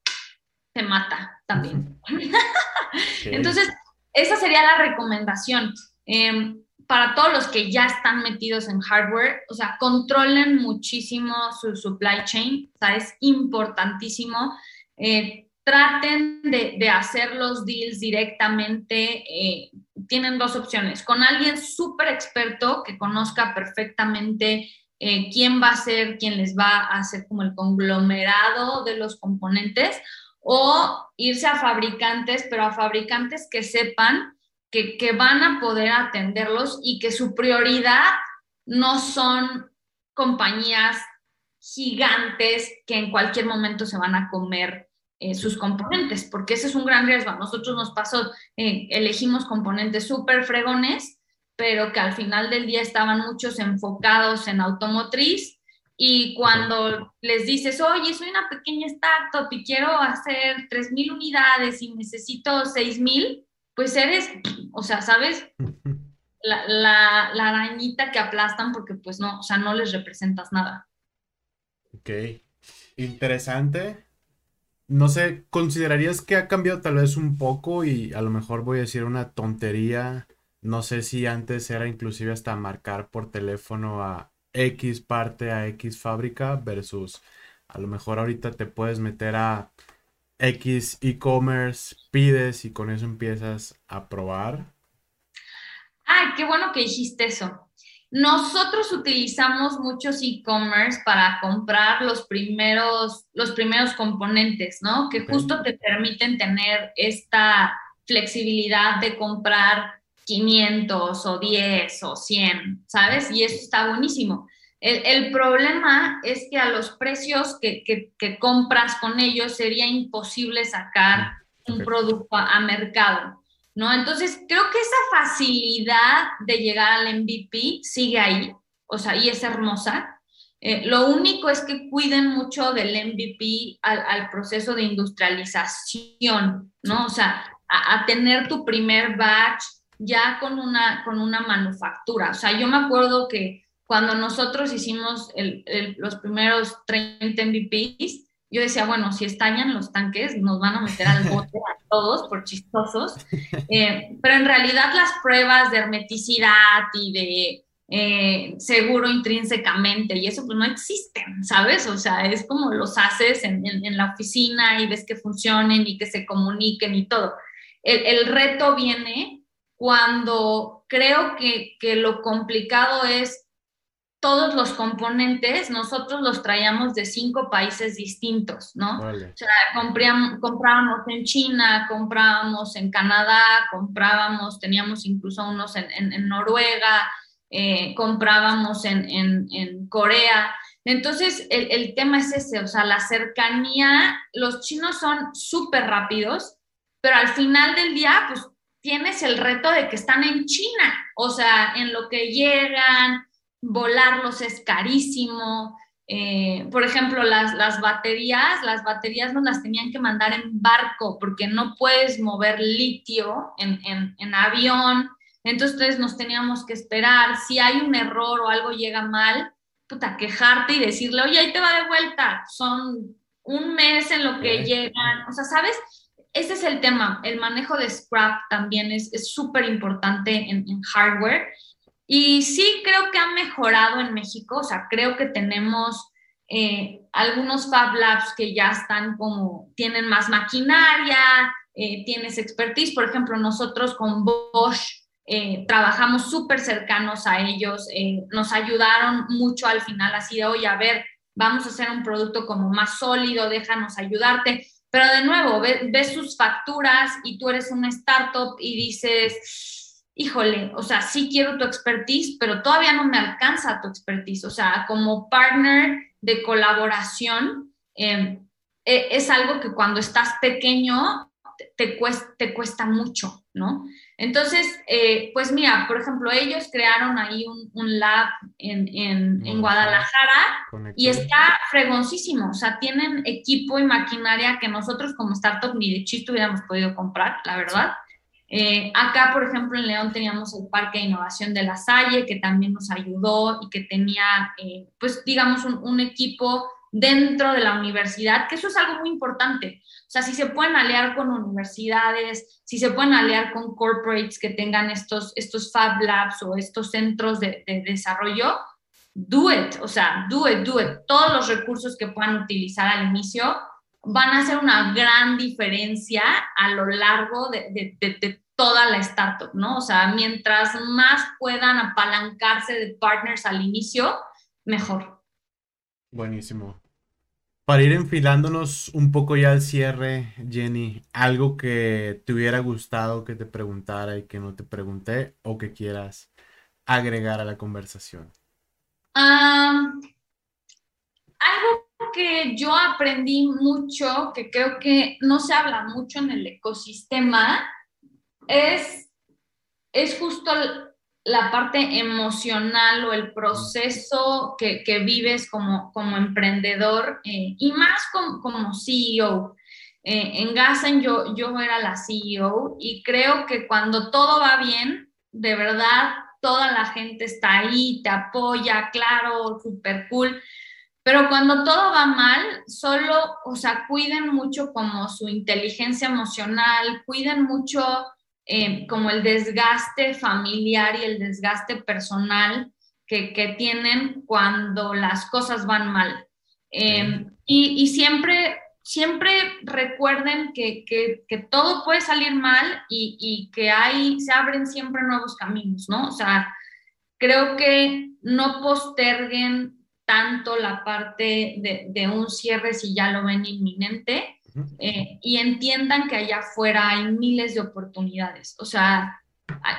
te 0.74 0.84
mata 0.84 1.42
también. 1.46 2.00
Entonces, 3.26 3.70
esa 4.14 4.36
sería 4.36 4.62
la 4.64 4.78
recomendación. 4.78 5.74
Em, 6.06 6.61
para 6.92 7.16
todos 7.16 7.32
los 7.32 7.48
que 7.48 7.72
ya 7.72 7.86
están 7.86 8.22
metidos 8.22 8.68
en 8.68 8.82
hardware, 8.82 9.44
o 9.48 9.54
sea, 9.54 9.78
controlen 9.80 10.58
muchísimo 10.58 11.34
su 11.62 11.74
supply 11.74 12.26
chain, 12.26 12.70
o 12.76 12.78
sea, 12.78 12.98
es 12.98 13.16
importantísimo. 13.22 14.58
Eh, 14.98 15.48
traten 15.64 16.42
de, 16.42 16.90
hacer 16.90 17.38
los 17.38 17.66
deals 17.66 18.02
directamente. 18.02 19.24
Eh, 19.26 19.72
tienen 20.10 20.38
dos 20.38 20.58
opciones, 20.58 21.02
con 21.02 21.24
alguien 21.24 21.58
súper 21.58 22.10
experto 22.10 22.84
que 22.86 22.98
conozca 22.98 23.56
perfectamente 23.56 24.70
eh, 25.00 25.30
quién 25.32 25.62
va 25.62 25.70
a 25.70 25.78
ser 25.78 26.18
quién 26.18 26.36
les 26.36 26.58
va 26.58 26.88
a 26.88 27.00
hacer 27.00 27.26
como 27.26 27.44
el 27.44 27.56
conglomerado 27.56 28.84
de 28.84 28.98
los 28.98 29.18
componentes 29.18 29.98
o 30.42 31.08
irse 31.16 31.48
a 31.48 31.56
fabricantes, 31.56 32.48
pero 32.50 32.64
a 32.64 32.74
fabricantes 32.74 33.48
que 33.50 33.64
sepan 33.64 34.34
que, 34.72 34.98
que 34.98 35.12
van 35.12 35.44
a 35.44 35.60
poder 35.60 35.92
atenderlos 35.92 36.80
y 36.84 37.00
que 37.00 37.12
su 37.12 37.36
prioridad 37.36 38.12
no 38.66 39.00
son 39.00 39.70
compañías 40.14 40.98
gigantes 41.60 42.72
que 42.88 42.98
en 42.98 43.12
cualquier 43.12 43.46
momento 43.46 43.86
se 43.86 43.98
van 43.98 44.16
a 44.16 44.30
comer 44.30 44.90
eh, 45.20 45.36
sus 45.36 45.58
componentes, 45.58 46.24
porque 46.24 46.56
ese 46.56 46.68
es 46.68 46.76
un 46.76 46.86
gran 46.86 47.06
riesgo. 47.06 47.34
Nosotros 47.34 47.76
nos 47.76 47.92
pasó, 47.92 48.32
eh, 48.58 48.88
elegimos 48.90 49.46
componentes 49.46 50.08
súper 50.08 50.46
fregones 50.46 51.22
pero 51.62 51.92
que 51.94 52.00
al 52.00 52.14
final 52.14 52.50
del 52.50 52.66
día 52.66 52.82
estaban 52.82 53.20
muchos 53.20 53.60
enfocados 53.60 54.48
en 54.48 54.62
automotriz 54.62 55.60
y 55.96 56.34
cuando 56.34 57.14
les 57.22 57.46
dices, 57.46 57.80
oye, 57.80 58.16
soy 58.16 58.30
una 58.30 58.50
pequeña 58.50 58.88
startup 58.88 59.48
y 59.52 59.64
quiero 59.64 59.92
hacer 59.92 60.68
3.000 60.72 61.12
unidades 61.12 61.84
y 61.84 61.94
necesito 61.94 62.64
6.000, 62.64 63.46
pues 63.76 63.96
eres, 63.96 64.30
o 64.72 64.84
sea, 64.84 65.02
¿sabes? 65.02 65.48
La, 66.44 66.66
la, 67.34 67.50
arañita 67.50 68.12
que 68.12 68.20
aplastan 68.20 68.72
porque 68.72 68.96
pues 68.96 69.20
no, 69.20 69.40
o 69.40 69.44
sea, 69.44 69.58
no 69.58 69.74
les 69.74 69.92
representas 69.92 70.52
nada. 70.52 70.88
Ok, 71.94 72.10
interesante. 72.98 74.06
No 74.88 75.08
sé, 75.08 75.46
¿considerarías 75.50 76.22
que 76.22 76.36
ha 76.36 76.48
cambiado 76.48 76.82
tal 76.82 76.96
vez 76.96 77.16
un 77.16 77.38
poco 77.38 77.86
y 77.86 78.12
a 78.14 78.22
lo 78.22 78.30
mejor 78.30 78.64
voy 78.64 78.80
a 78.80 78.82
decir 78.82 79.04
una 79.04 79.32
tontería? 79.32 80.28
No 80.62 80.82
sé 80.82 81.02
si 81.02 81.26
antes 81.26 81.70
era 81.70 81.88
inclusive 81.88 82.32
hasta 82.32 82.56
marcar 82.56 83.10
por 83.10 83.32
teléfono 83.32 84.04
a 84.04 84.32
X 84.54 85.00
parte, 85.02 85.52
a 85.52 85.68
X 85.68 86.00
fábrica, 86.00 86.56
versus 86.56 87.22
a 87.68 87.80
lo 87.80 87.88
mejor 87.88 88.20
ahorita 88.20 88.52
te 88.52 88.66
puedes 88.66 89.00
meter 89.00 89.36
a 89.36 89.72
X 90.42 90.98
e-commerce, 91.02 91.96
pides 92.10 92.66
y 92.66 92.74
con 92.74 92.90
eso 92.90 93.06
empiezas 93.06 93.80
a 93.88 94.10
probar. 94.10 94.74
Ay, 96.06 96.30
qué 96.36 96.44
bueno 96.44 96.72
que 96.74 96.82
dijiste 96.82 97.26
eso. 97.26 97.70
Nosotros 98.10 98.92
utilizamos 98.92 99.80
muchos 99.80 100.22
e-commerce 100.22 101.00
para 101.06 101.40
comprar 101.42 102.02
los 102.02 102.28
primeros, 102.28 103.26
los 103.34 103.52
primeros 103.52 103.94
componentes, 103.94 104.80
¿no? 104.82 105.08
Que 105.10 105.26
justo 105.26 105.62
te 105.62 105.78
permiten 105.78 106.38
tener 106.38 106.92
esta 106.96 107.80
flexibilidad 108.06 109.00
de 109.00 109.18
comprar 109.18 110.02
500 110.26 111.26
o 111.26 111.40
10 111.40 112.04
o 112.04 112.16
100, 112.16 112.84
¿sabes? 112.88 113.32
Y 113.32 113.44
eso 113.44 113.56
está 113.56 113.88
buenísimo. 113.90 114.50
El, 114.82 115.32
problema 115.32 116.20
es 116.24 116.48
que 116.50 116.58
a 116.58 116.70
los 116.70 116.90
precios 116.98 117.60
que, 117.62 118.10
compras 118.40 118.96
con 119.00 119.20
ellos 119.20 119.56
sería 119.56 119.86
imposible 119.86 120.66
sacar 120.66 121.34
un 121.68 121.86
producto 121.86 122.36
a, 122.36 122.60
mercado, 122.62 123.44
¿no? 123.76 123.94
Entonces, 123.94 124.42
creo 124.48 124.64
que 124.72 124.80
esa 124.80 125.20
facilidad 125.20 126.24
de 126.48 126.58
llegar 126.58 126.94
al 126.94 127.22
MVP 127.22 127.82
sigue 127.84 128.20
ahí, 128.20 128.52
o 128.88 128.98
sea, 128.98 129.16
y 129.16 129.30
es 129.30 129.44
hermosa. 129.44 130.20
Eh, 130.60 130.84
lo 130.86 131.10
único 131.10 131.50
es 131.50 131.62
que 131.62 131.88
cuiden 131.88 132.30
mucho 132.30 132.74
del 132.74 133.14
MVP 133.14 133.78
al, 133.84 134.32
proceso 134.32 134.74
de 134.74 134.82
industrialización, 134.82 136.74
¿no? 136.82 137.06
O 137.06 137.10
sea, 137.10 137.46
a 137.70 138.04
tener 138.08 138.48
tu 138.48 138.66
primer 138.66 139.16
batch, 139.16 139.64
ya 140.00 140.40
con 140.40 140.58
una, 140.58 141.04
con 141.06 141.20
una 141.20 141.42
manufactura. 141.42 142.32
O 142.32 142.34
sea, 142.34 142.58
yo 142.60 142.68
me 142.68 142.78
acuerdo 142.78 143.28
que 143.28 143.64
cuando 143.92 144.16
nosotros 144.16 144.72
hicimos 144.72 145.34
los 145.98 146.16
primeros 146.16 146.78
30 146.88 147.44
MVPs, 147.44 148.26
yo 148.50 148.62
decía, 148.62 148.86
bueno, 148.86 149.12
si 149.12 149.26
estañan 149.26 149.74
los 149.74 149.92
tanques, 149.92 150.38
nos 150.38 150.62
van 150.62 150.76
a 150.76 150.82
meter 150.82 151.10
al 151.10 151.26
bote 151.26 151.58
a 151.58 151.78
todos 151.90 152.30
por 152.30 152.46
chistosos. 152.46 153.16
Eh, 153.70 154.18
pero 154.22 154.36
en 154.36 154.46
realidad 154.46 154.94
las 154.96 155.10
pruebas 155.22 155.72
de 155.72 155.80
hermeticidad 155.80 156.84
y 156.94 157.12
de 157.12 157.66
eh, 157.90 158.56
seguro 158.60 159.10
intrínsecamente 159.10 160.18
y 160.18 160.28
eso 160.28 160.46
pues 160.46 160.58
no 160.58 160.64
existen, 160.64 161.44
¿sabes? 161.44 161.86
O 161.88 161.98
sea, 161.98 162.26
es 162.26 162.48
como 162.48 162.74
los 162.74 162.98
haces 162.98 163.44
en, 163.44 163.66
en, 163.66 163.98
la 163.98 164.14
oficina 164.14 164.82
y 164.82 164.88
ves 164.88 165.06
que 165.06 165.18
funcionen 165.18 165.86
y 165.86 165.98
que 165.98 166.06
se 166.06 166.26
comuniquen 166.26 166.96
y 166.96 167.10
todo. 167.10 167.34
El, 167.84 168.06
el 168.06 168.26
reto 168.28 168.74
viene 168.74 169.44
cuando 169.76 170.86
creo 170.88 171.36
que, 171.38 171.96
lo 171.96 172.22
complicado 172.22 173.06
es 173.06 173.48
todos 174.22 174.54
los 174.54 174.72
componentes, 174.74 175.72
nosotros 175.72 176.22
los 176.22 176.44
traíamos 176.44 176.94
de 176.94 177.06
cinco 177.06 177.50
países 177.50 177.96
distintos, 177.96 178.76
¿no? 178.76 179.00
O 179.00 179.18
sea, 179.36 179.50
comprábamos 179.74 181.00
en 181.08 181.24
China, 181.26 181.88
comprábamos 181.90 182.76
en 182.76 182.92
Canadá, 182.92 183.42
comprábamos, 183.72 184.60
teníamos 184.60 185.08
incluso 185.08 185.44
unos 185.50 185.76
en, 185.76 186.30
Noruega, 186.30 187.12
eh, 187.50 187.96
comprábamos 187.96 188.86
en, 188.86 189.88
Corea. 189.90 190.54
Entonces, 190.86 191.48
el, 191.50 191.72
el, 191.72 191.96
tema 191.96 192.20
es 192.20 192.32
ese, 192.32 192.60
o 192.60 192.68
sea, 192.68 192.86
la 192.86 193.00
cercanía, 193.00 194.20
los 194.34 194.62
chinos 194.62 195.00
son 195.00 195.34
súper 195.34 195.88
rápidos, 195.88 196.58
pero 197.02 197.16
al 197.16 197.30
final 197.30 197.74
del 197.74 197.96
día, 197.96 198.26
pues 198.28 198.46
tienes 198.82 199.24
el 199.24 199.38
reto 199.40 199.72
de 199.72 199.90
que 199.90 199.96
están 199.96 200.24
en 200.24 200.46
China, 200.46 201.08
o 201.16 201.30
sea, 201.30 201.74
en 201.76 201.92
lo 201.92 202.08
que 202.08 202.28
llegan, 202.32 203.26
volarlos 203.62 204.42
es 204.42 204.62
carísimo. 204.66 205.78
Eh, 206.08 206.68
por 206.72 206.84
ejemplo, 206.84 207.24
las, 207.24 207.54
las, 207.56 207.80
baterías, 207.80 208.62
las 208.64 208.84
baterías 208.84 209.34
nos 209.34 209.44
las 209.44 209.64
tenían 209.64 209.92
que 209.92 210.00
mandar 210.00 210.34
en 210.34 210.62
barco 210.62 211.18
porque 211.20 211.48
no 211.48 211.76
puedes 211.78 212.20
mover 212.20 212.60
litio 212.60 213.54
en, 213.58 213.80
en, 213.86 214.16
en 214.18 214.36
avión. 214.36 215.10
Entonces 215.44 216.00
nos 216.00 216.18
teníamos 216.18 216.66
que 216.66 216.74
esperar. 216.74 217.38
Si 217.48 217.60
hay 217.60 217.78
un 217.78 217.96
error 217.96 218.42
o 218.42 218.50
algo 218.50 218.72
llega 218.72 219.04
mal, 219.04 219.54
puta, 219.88 220.18
quejarte 220.18 220.74
y 220.74 220.80
decirle, 220.80 221.22
oye, 221.22 221.40
ahí 221.40 221.54
te 221.54 221.60
va 221.60 221.82
de 221.82 221.88
vuelta. 221.88 222.44
Son 222.50 223.16
un 223.44 223.74
mes 223.74 224.12
en 224.12 224.24
lo 224.24 224.42
que 224.42 224.64
llegan. 224.64 225.28
O 225.30 225.32
sea, 225.32 225.46
¿sabes? 225.46 225.76
ese 226.34 226.54
es 226.54 226.64
el 226.64 226.80
tema. 226.80 227.22
El 227.24 227.40
manejo 227.40 227.78
de 227.78 227.90
scrap 227.90 228.42
también 228.50 228.92
es 228.92 229.34
súper 229.34 229.66
importante 229.66 230.32
en, 230.32 230.82
hardware. 230.94 231.48
Y 232.14 232.42
sí 232.42 232.82
creo 232.84 233.10
que 233.10 233.18
ha 233.18 233.28
mejorado 233.28 234.02
en 234.02 234.14
México. 234.14 234.58
O 234.58 234.64
sea, 234.66 234.88
creo 234.90 235.16
que 235.16 235.28
tenemos 235.28 236.12
eh, 236.50 237.00
algunos 237.14 237.72
Fab 237.72 237.96
Labs 237.96 238.34
que 238.36 238.54
ya 238.54 238.72
están 238.72 239.16
como, 239.16 239.70
tienen 239.78 240.10
más 240.10 240.28
maquinaria, 240.28 241.18
eh, 241.74 242.04
tienes 242.04 242.38
expertise. 242.38 242.94
Por 242.94 243.06
ejemplo, 243.06 243.38
nosotros 243.38 243.96
con 243.96 244.26
Bosch 244.26 245.06
eh, 245.26 245.64
trabajamos 245.70 246.30
súper 246.30 246.60
cercanos 246.60 247.26
a 247.28 247.40
ellos. 247.40 247.88
nos 248.34 248.52
ayudaron 248.52 249.28
mucho 249.30 249.68
al 249.68 249.80
final, 249.80 250.14
así 250.14 250.36
de, 250.36 250.46
oye, 250.48 250.68
a 250.68 250.76
ver, 250.76 251.06
vamos 251.34 251.66
a 251.66 251.70
hacer 251.70 251.90
un 251.92 252.04
producto 252.04 252.46
como 252.46 252.68
más 252.72 253.00
sólido, 253.00 253.48
déjanos 253.48 253.98
ayudarte 253.98 254.68
pero 254.92 255.06
de 255.06 255.24
nuevo, 255.24 255.62
ves, 255.62 256.14
sus 256.14 256.36
facturas 256.36 257.14
y 257.24 257.38
tú 257.38 257.48
eres 257.48 257.72
una 257.72 257.88
startup 257.88 258.58
y 258.60 258.76
dices, 258.76 259.81
híjole, 260.16 260.72
o 260.76 260.84
sea, 260.84 261.02
sí 261.02 261.30
quiero 261.32 261.58
tu 261.58 261.66
expertise, 261.66 262.38
pero 262.40 262.62
todavía 262.62 262.94
no 262.94 263.06
me 263.06 263.18
alcanza 263.18 263.82
tu 263.82 263.88
expertise. 263.88 264.46
O 264.46 264.50
sea, 264.50 264.86
como 264.88 265.30
partner 265.30 266.00
de 266.22 266.44
colaboración, 266.44 267.74
em, 267.96 268.48
e, 268.86 269.08
es 269.12 269.30
algo 269.30 269.60
que 269.60 269.72
cuando 269.72 270.00
estás 270.00 270.36
pequeño 270.42 271.32
te, 271.78 271.98
cuesta, 271.98 272.28
te 272.38 272.54
cuesta 272.54 272.86
mucho, 272.86 273.44
¿no? 273.54 273.86
Entonces, 274.18 274.80
eh, 274.88 275.32
pues 275.34 275.52
mira, 275.52 275.86
por 275.88 276.00
ejemplo, 276.00 276.32
ellos 276.32 276.70
crearon 276.72 277.18
ahí 277.18 277.46
un, 277.74 278.00
lab 278.00 278.30
en, 278.58 279.62
Guadalajara 279.62 280.68
y 280.96 281.08
está 281.10 281.60
fregoncísimo. 281.70 282.50
O 282.50 282.54
sea, 282.54 282.80
tienen 282.80 283.24
equipo 283.26 283.80
y 283.80 283.84
maquinaria 283.84 284.60
que 284.60 284.68
nosotros 284.68 285.14
como 285.16 285.34
startup 285.34 285.76
ni 285.76 285.94
de 285.94 286.04
chiste 286.04 286.32
hubiéramos 286.32 286.62
podido 286.62 286.96
comprar, 286.96 287.38
la 287.46 287.58
verdad. 287.58 287.94
Eh, 288.54 288.92
acá, 288.94 289.30
por 289.32 289.46
ejemplo, 289.46 289.80
en 289.80 289.88
León 289.88 290.12
teníamos 290.12 290.54
el 290.54 290.68
Parque 290.68 291.00
de 291.00 291.06
Innovación 291.06 291.54
de 291.54 291.64
la 291.64 291.78
Salle, 291.78 292.26
que 292.26 292.36
también 292.36 292.74
nos 292.74 292.92
ayudó 292.92 293.62
y 293.62 293.70
que 293.70 293.86
tenía, 293.86 294.54
eh, 294.58 294.90
pues, 295.00 295.24
digamos, 295.24 295.64
un 295.64 296.02
equipo 296.02 296.68
dentro 296.92 297.54
de 297.54 297.60
la 297.60 297.80
universidad, 297.80 298.50
que 298.50 298.56
eso 298.56 298.68
es 298.68 298.76
algo 298.76 299.00
muy 299.00 299.10
importante. 299.10 299.82
O 299.86 300.10
sea, 300.10 300.22
si 300.22 300.34
se 300.34 300.48
pueden 300.48 300.76
aliar 300.76 301.16
con 301.16 301.30
universidades, 301.30 302.62
si 302.66 302.78
se 302.78 302.92
pueden 302.92 303.14
aliar 303.14 303.54
con 303.54 303.74
corporates 303.74 304.38
que 304.38 304.50
tengan 304.50 304.92
estos, 304.92 305.32
estos 305.38 305.72
Fab 305.72 306.02
Labs 306.02 306.44
o 306.44 306.58
estos 306.58 306.92
centros 306.92 307.40
de, 307.40 307.64
desarrollo, 307.66 308.58
do 309.14 309.50
it, 309.50 309.78
o 309.82 309.88
sea, 309.88 310.28
do 310.30 310.50
it, 310.50 310.68
do 310.68 310.82
it. 310.82 311.06
Todos 311.08 311.34
los 311.34 311.48
recursos 311.48 311.96
que 311.98 312.10
puedan 312.10 312.44
utilizar 312.44 312.88
al 312.88 313.08
inicio 313.08 313.56
van 314.04 314.30
a 314.30 314.40
hacer 314.40 314.58
una 314.58 314.94
gran 314.94 315.38
diferencia 315.38 316.24
a 316.56 316.70
lo 316.70 316.86
largo 316.88 317.50
de, 317.50 317.98
de, 318.00 318.42
toda 318.56 318.90
la 318.90 318.98
startup, 318.98 319.52
¿no? 319.54 319.78
O 319.78 319.82
sea, 319.82 320.14
mientras 320.14 320.80
más 320.82 321.22
puedan 321.40 321.78
apalancarse 321.78 322.74
de 322.74 322.94
partners 322.94 323.46
al 323.48 323.62
inicio, 323.62 324.16
mejor. 324.66 325.24
Buenísimo. 326.12 326.80
Para 327.66 327.84
ir 327.84 327.94
enfilándonos 327.94 328.90
un 328.90 329.12
poco 329.12 329.36
ya 329.36 329.52
al 329.52 329.62
cierre, 329.62 330.34
Jenny, 330.50 331.02
algo 331.14 331.58
que 331.58 332.22
te 332.26 332.34
hubiera 332.34 332.60
gustado 332.60 333.24
que 333.24 333.36
te 333.36 333.46
preguntara 333.46 334.18
y 334.18 334.24
que 334.24 334.40
no 334.40 334.54
te 334.56 334.64
pregunté 334.64 335.36
o 335.42 335.58
que 335.58 335.72
quieras 335.72 336.30
agregar 336.86 337.40
a 337.40 337.46
la 337.46 337.58
conversación. 337.58 338.32
algo 341.40 341.81
que 342.14 342.56
yo 342.56 342.76
aprendí 342.76 343.48
mucho, 343.48 344.32
que 344.34 344.50
creo 344.50 344.80
que 344.80 345.18
no 345.22 345.40
se 345.40 345.54
habla 345.54 345.84
mucho 345.84 346.20
en 346.20 346.32
el 346.32 346.48
ecosistema, 346.48 347.68
es, 348.48 349.10
es 349.94 350.18
justo 350.20 350.52
la 351.24 351.52
parte 351.52 352.00
emocional 352.00 353.06
o 353.06 353.14
el 353.14 353.34
proceso 353.34 354.56
que, 354.58 354.84
vives 355.00 355.50
como, 355.50 355.92
como 355.94 356.18
emprendedor 356.18 357.22
eh, 357.24 357.56
y 357.58 357.72
más 357.74 358.04
como, 358.12 358.74
CEO. 358.74 359.56
Eh, 360.04 360.42
en 360.42 360.56
Gassen 360.56 361.02
yo, 361.02 361.36
yo 361.36 361.60
era 361.60 361.80
la 361.80 361.96
CEO 361.96 362.78
y 362.80 363.04
creo 363.04 363.46
que 363.46 363.68
cuando 363.68 364.10
todo 364.10 364.40
va 364.40 364.58
bien, 364.58 365.14
de 365.32 365.56
verdad, 365.56 366.14
toda 366.42 366.72
la 366.72 366.86
gente 366.88 367.26
está 367.26 367.60
ahí, 367.60 368.02
te 368.02 368.10
apoya, 368.10 368.90
claro, 368.92 369.60
súper 369.62 370.08
cool. 370.10 370.42
Pero 371.04 371.30
cuando 371.30 371.64
todo 371.64 371.92
va 371.92 372.06
mal, 372.06 372.64
solo, 372.68 373.16
o 373.46 373.56
sea, 373.56 373.86
cuiden 373.88 374.30
mucho 374.30 374.72
como 374.72 375.10
su 375.10 375.28
inteligencia 375.28 376.08
emocional, 376.08 377.04
cuiden 377.06 377.44
mucho 377.44 377.84
eh, 378.46 378.86
como 378.88 379.10
el 379.10 379.24
desgaste 379.24 380.14
familiar 380.14 380.96
y 381.00 381.04
el 381.06 381.20
desgaste 381.20 381.78
personal 381.78 382.72
que, 383.08 383.56
tienen 383.58 384.24
cuando 384.26 384.94
las 384.94 385.30
cosas 385.30 385.66
van 385.66 385.92
mal. 385.92 386.28
Eh, 386.72 387.26
y, 387.46 387.88
siempre, 387.88 388.58
siempre 388.82 389.32
recuerden 389.64 390.54
que, 390.54 390.86
todo 391.50 391.84
puede 391.84 392.00
salir 392.00 392.34
mal 392.34 392.84
y, 392.90 393.50
que 393.54 393.70
hay, 393.70 394.20
se 394.22 394.32
abren 394.32 394.66
siempre 394.66 395.02
nuevos 395.04 395.36
caminos, 395.36 395.88
¿no? 395.90 396.08
O 396.08 396.12
sea, 396.12 396.56
creo 397.18 397.58
que 397.58 398.12
no 398.22 398.62
posterguen 398.62 399.81
tanto 400.12 400.58
la 400.58 400.84
parte 400.84 401.56
de, 401.60 401.86
de 401.88 402.08
un 402.10 402.30
cierre 402.30 402.74
si 402.74 402.94
ya 402.94 403.12
lo 403.12 403.24
ven 403.24 403.46
inminente 403.46 404.42
eh, 404.78 405.20
y 405.22 405.38
entiendan 405.38 406.10
que 406.10 406.18
allá 406.18 406.40
afuera 406.40 406.90
hay 406.90 407.10
miles 407.14 407.54
de 407.54 407.62
oportunidades, 407.62 408.58
o 408.60 408.66
sea, 408.66 409.22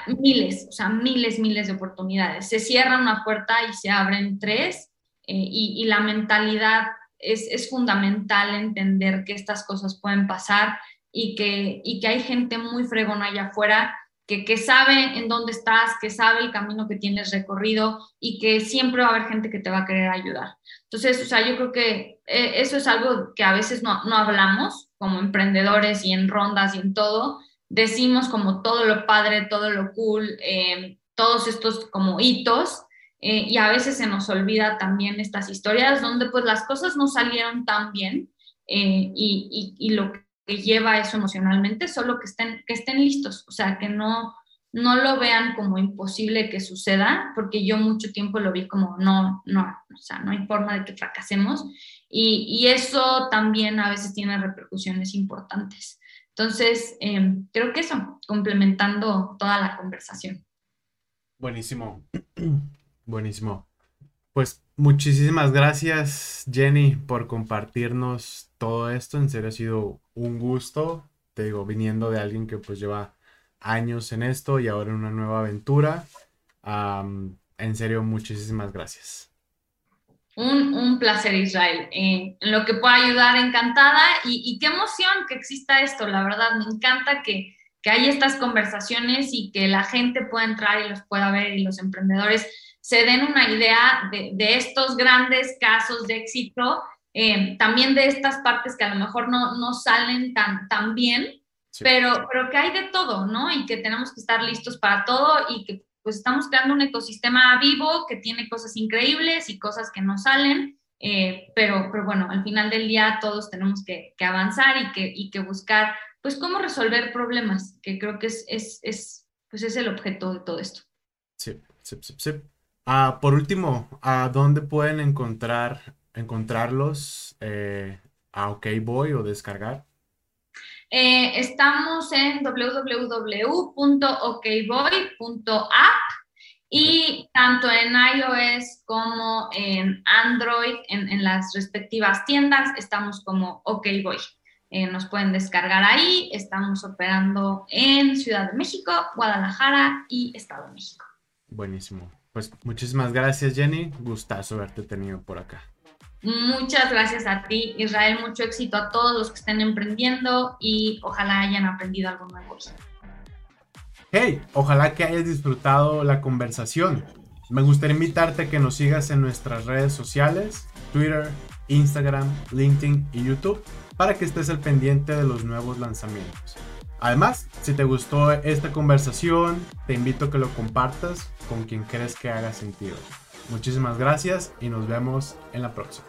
miles, 0.06 0.68
o 0.70 0.72
sea, 0.72 0.88
miles, 0.88 1.38
miles 1.38 1.66
de 1.66 1.74
oportunidades. 1.74 2.48
Se 2.48 2.58
cierra 2.58 2.98
una 2.98 3.22
puerta 3.24 3.54
y 3.68 3.74
se 3.74 3.90
abren 3.90 4.38
tres 4.38 4.90
eh, 5.26 5.34
y, 5.36 5.84
la 5.84 6.00
mentalidad 6.00 6.86
es, 7.18 7.46
es, 7.50 7.68
fundamental 7.68 8.54
entender 8.54 9.24
que 9.24 9.34
estas 9.34 9.66
cosas 9.66 10.00
pueden 10.00 10.26
pasar 10.26 10.78
y 11.12 11.34
que, 11.34 11.82
y 11.84 12.00
que 12.00 12.08
hay 12.08 12.20
gente 12.20 12.56
muy 12.56 12.84
fregona 12.84 13.26
allá 13.26 13.48
afuera 13.48 13.94
que, 14.46 14.56
sabe 14.56 15.18
en 15.18 15.28
dónde 15.28 15.52
estás, 15.52 15.92
que 16.00 16.10
sabe 16.10 16.40
el 16.40 16.52
camino 16.52 16.88
que 16.88 16.96
tienes 16.96 17.30
recorrido 17.32 17.98
y 18.20 18.38
que 18.38 18.60
siempre 18.60 19.02
va 19.02 19.08
a 19.08 19.16
haber 19.16 19.28
gente 19.28 19.50
que 19.50 19.58
te 19.58 19.70
va 19.70 19.78
a 19.78 19.86
querer 19.86 20.08
ayudar. 20.08 20.56
Entonces, 20.84 21.22
o 21.22 21.24
sea, 21.24 21.46
yo 21.46 21.56
creo 21.56 21.72
que 21.72 22.20
eh, 22.26 22.52
eso 22.56 22.76
es 22.76 22.86
algo 22.86 23.32
que 23.34 23.44
a 23.44 23.52
veces 23.52 23.82
no, 23.82 24.04
no, 24.04 24.16
hablamos 24.16 24.88
como 24.98 25.18
emprendedores 25.18 26.04
y 26.04 26.12
en 26.12 26.28
rondas 26.28 26.74
y 26.74 26.78
en 26.78 26.94
todo. 26.94 27.40
Decimos 27.68 28.28
como 28.28 28.62
todo 28.62 28.84
lo 28.84 29.06
padre, 29.06 29.46
todo 29.48 29.70
lo 29.70 29.92
cool, 29.92 30.36
eh, 30.42 30.98
todos 31.14 31.48
estos 31.48 31.86
como 31.90 32.20
hitos. 32.20 32.82
Eh, 33.20 33.46
y 33.48 33.56
a 33.56 33.70
veces 33.70 33.96
se 33.96 34.06
nos 34.06 34.28
olvida 34.28 34.78
también 34.78 35.20
estas 35.20 35.48
historias 35.48 36.02
donde 36.02 36.28
pues 36.30 36.44
las 36.44 36.66
cosas 36.66 36.96
no 36.96 37.06
salieron 37.06 37.64
tan 37.64 37.92
bien 37.92 38.28
y, 38.66 39.12
y, 39.14 39.74
y, 39.78 39.90
lo 39.90 40.12
que 40.46 40.58
lleva 40.58 40.98
eso 40.98 41.16
emocionalmente, 41.16 41.88
solo 41.88 42.18
que 42.18 42.26
estén, 42.26 42.62
que 42.66 42.74
estén 42.74 42.98
listos, 42.98 43.44
o 43.48 43.52
sea, 43.52 43.78
que 43.78 43.88
no, 43.88 44.34
no 44.72 44.96
lo 44.96 45.18
vean 45.18 45.54
como 45.54 45.78
imposible 45.78 46.48
que 46.48 46.58
suceda, 46.58 47.32
porque 47.34 47.64
yo 47.64 47.76
mucho 47.76 48.10
tiempo 48.10 48.40
lo 48.40 48.52
vi 48.52 48.66
como 48.66 48.96
no, 48.98 49.42
no, 49.44 49.76
o 49.94 49.98
sea, 49.98 50.20
no 50.20 50.32
hay 50.32 50.46
forma 50.46 50.78
de 50.78 50.84
que 50.84 50.96
fracasemos. 50.96 51.64
Y, 52.08 52.66
eso 52.66 53.28
también 53.30 53.80
a 53.80 53.90
veces 53.90 54.14
tiene 54.14 54.38
repercusiones 54.38 55.14
importantes. 55.14 55.98
Entonces, 56.28 56.96
em, 57.00 57.46
creo 57.52 57.72
que 57.72 57.80
eso, 57.80 58.18
complementando 58.26 59.36
toda 59.38 59.60
la 59.60 59.76
conversación. 59.76 60.44
Buenísimo, 61.38 62.02
buenísimo. 63.06 63.68
Pues 64.32 64.62
muchísimas 64.76 65.52
gracias, 65.52 66.44
Jenny, 66.50 66.96
por 66.96 67.26
compartirnos 67.26 68.50
todo 68.58 68.90
esto. 68.90 69.18
En 69.18 69.30
serio 69.30 69.48
ha 69.48 69.52
sido 69.52 70.00
un 70.14 70.38
gusto, 70.38 71.08
te 71.34 71.44
digo, 71.44 71.64
viniendo 71.64 72.10
de 72.10 72.20
alguien 72.20 72.46
que 72.46 72.58
pues 72.58 72.78
lleva 72.78 73.14
años 73.60 74.12
en 74.12 74.22
esto 74.22 74.60
y 74.60 74.68
ahora 74.68 74.90
en 74.90 74.96
una 74.96 75.10
nueva 75.10 75.40
aventura. 75.40 76.04
en 76.64 77.76
serio, 77.76 78.02
muchísimas 78.02 78.72
gracias. 78.72 79.32
Un, 80.34 80.98
placer, 80.98 81.34
Israel. 81.34 81.88
Eh, 81.92 82.36
en 82.40 82.52
lo 82.52 82.64
que 82.64 82.74
pueda 82.74 82.94
ayudar, 82.94 83.36
encantada. 83.36 84.00
Y, 84.24 84.58
qué 84.58 84.66
emoción 84.66 85.26
que 85.28 85.34
exista 85.34 85.82
esto, 85.82 86.08
la 86.08 86.22
verdad. 86.24 86.56
Me 86.58 86.64
encanta 86.74 87.22
que, 87.22 87.54
que 87.82 87.90
hay 87.90 88.08
estas 88.08 88.36
conversaciones 88.36 89.30
y 89.32 89.50
que 89.52 89.68
la 89.68 89.84
gente 89.84 90.24
pueda 90.24 90.46
entrar 90.46 90.84
y 90.84 90.88
los 90.88 91.02
pueda 91.02 91.30
ver 91.30 91.58
y 91.58 91.62
los 91.62 91.78
emprendedores 91.78 92.46
se 92.82 93.04
den 93.04 93.22
una 93.22 93.48
idea 93.48 94.10
de, 94.10 94.56
estos 94.56 94.96
grandes 94.96 95.56
casos 95.60 96.06
de 96.08 96.16
éxito, 96.16 96.82
eh, 97.14 97.56
también 97.56 97.94
de 97.94 98.06
estas 98.06 98.38
partes 98.38 98.76
que 98.76 98.84
a 98.84 98.92
lo 98.92 98.96
mejor 98.96 99.28
no, 99.28 99.56
no 99.56 99.72
salen 99.72 100.34
tan, 100.34 100.68
tan 100.68 100.94
bien, 100.94 101.40
pero, 101.78 102.26
pero 102.30 102.50
que 102.50 102.56
hay 102.56 102.72
de 102.72 102.88
todo, 102.88 103.26
¿no? 103.26 103.50
Y 103.52 103.66
que 103.66 103.76
tenemos 103.76 104.12
que 104.12 104.20
estar 104.20 104.42
listos 104.42 104.78
para 104.78 105.04
todo 105.04 105.46
y 105.48 105.64
que 105.64 105.84
pues 106.02 106.16
estamos 106.16 106.48
creando 106.48 106.74
un 106.74 106.82
ecosistema 106.82 107.60
vivo 107.60 108.06
que 108.08 108.16
tiene 108.16 108.48
cosas 108.48 108.76
increíbles 108.76 109.48
y 109.48 109.60
cosas 109.60 109.92
que 109.92 110.02
no 110.02 110.18
salen, 110.18 110.76
eh, 110.98 111.52
pero, 111.54 111.88
pero 111.92 112.04
bueno, 112.04 112.26
al 112.28 112.42
final 112.42 112.68
del 112.68 112.88
día 112.88 113.18
todos 113.20 113.48
tenemos 113.48 113.84
que, 113.84 114.14
que 114.18 114.24
avanzar 114.24 114.76
y 114.82 114.92
que, 114.92 115.12
y 115.14 115.30
que 115.30 115.38
buscar, 115.38 115.94
pues, 116.20 116.36
cómo 116.36 116.58
resolver 116.58 117.12
problemas, 117.12 117.78
que 117.80 118.00
creo 118.00 118.18
que 118.18 118.26
es, 118.26 118.44
es, 118.48 118.80
es, 118.82 119.28
pues 119.48 119.62
es 119.62 119.76
el 119.76 119.86
objeto 119.86 120.34
de 120.34 120.40
todo 120.40 120.58
esto. 120.58 120.80
Sí, 121.36 121.60
sí, 121.82 121.96
sí, 122.02 122.14
sí. 122.18 122.32
Ah, 122.84 123.18
por 123.20 123.34
último, 123.34 123.88
¿a 124.02 124.28
dónde 124.28 124.60
pueden 124.60 124.98
encontrar, 124.98 125.94
encontrarlos 126.14 127.36
eh, 127.40 128.00
a 128.32 128.50
OKBoy 128.50 129.12
o 129.12 129.22
descargar? 129.22 129.84
Eh, 130.90 131.38
estamos 131.38 132.12
en 132.12 132.42
www.okboy.app 132.42 133.72
y 136.68 137.30
tanto 137.32 137.70
en 137.70 137.92
iOS 137.94 138.82
como 138.84 139.48
en 139.52 140.02
Android, 140.04 140.74
en, 140.88 141.22
las 141.22 141.52
respectivas 141.54 142.24
tiendas, 142.24 142.76
estamos 142.76 143.22
como 143.24 143.62
OKBoy. 143.64 144.18
Eh, 144.70 144.86
nos 144.86 145.06
pueden 145.06 145.32
descargar 145.32 145.84
ahí. 145.84 146.30
Estamos 146.32 146.82
operando 146.82 147.66
en 147.68 148.16
Ciudad 148.16 148.50
de 148.50 148.56
México, 148.56 148.92
Guadalajara 149.14 150.06
y 150.08 150.32
Estado 150.34 150.66
de 150.66 150.72
México. 150.72 151.04
Buenísimo. 151.46 152.10
Pues 152.32 152.50
muchísimas 152.64 153.12
gracias, 153.12 153.54
Jenny. 153.54 153.92
Gustazo 154.00 154.54
haberte 154.54 154.82
tenido 154.82 155.20
por 155.20 155.38
acá. 155.38 155.62
Muchas 156.22 156.90
gracias 156.90 157.26
a 157.26 157.42
ti, 157.42 157.74
Israel. 157.78 158.20
Mucho 158.20 158.44
éxito 158.44 158.76
a 158.76 158.90
todos 158.90 159.18
los 159.18 159.30
que 159.30 159.40
estén 159.40 159.60
emprendiendo 159.60 160.56
y 160.60 161.00
ojalá 161.02 161.40
hayan 161.40 161.66
aprendido 161.66 162.08
algo 162.08 162.28
nuevo. 162.28 162.56
Hey, 164.12 164.40
ojalá 164.52 164.94
que 164.94 165.04
hayas 165.04 165.24
disfrutado 165.24 166.04
la 166.04 166.20
conversación. 166.20 167.04
Me 167.50 167.62
gustaría 167.62 167.94
invitarte 167.94 168.42
a 168.42 168.50
que 168.50 168.58
nos 168.58 168.76
sigas 168.76 169.10
en 169.10 169.20
nuestras 169.20 169.66
redes 169.66 169.92
sociales, 169.92 170.68
Twitter, 170.92 171.28
Instagram, 171.68 172.30
LinkedIn 172.52 173.08
y 173.12 173.24
YouTube, 173.24 173.62
para 173.96 174.14
que 174.14 174.24
estés 174.24 174.48
al 174.48 174.60
pendiente 174.60 175.14
de 175.14 175.24
los 175.24 175.44
nuevos 175.44 175.78
lanzamientos. 175.78 176.56
Además, 177.02 177.48
si 177.62 177.74
te 177.74 177.82
gustó 177.82 178.30
esta 178.30 178.72
conversación, 178.72 179.56
te 179.88 179.94
invito 179.94 180.26
a 180.26 180.30
que 180.30 180.38
lo 180.38 180.48
compartas 180.50 181.28
con 181.48 181.64
quien 181.64 181.82
crees 181.82 182.14
que 182.14 182.30
haga 182.30 182.52
sentido. 182.52 182.94
Muchísimas 183.50 183.98
gracias 183.98 184.52
y 184.60 184.68
nos 184.68 184.86
vemos 184.86 185.34
en 185.52 185.62
la 185.62 185.74
próxima. 185.74 186.06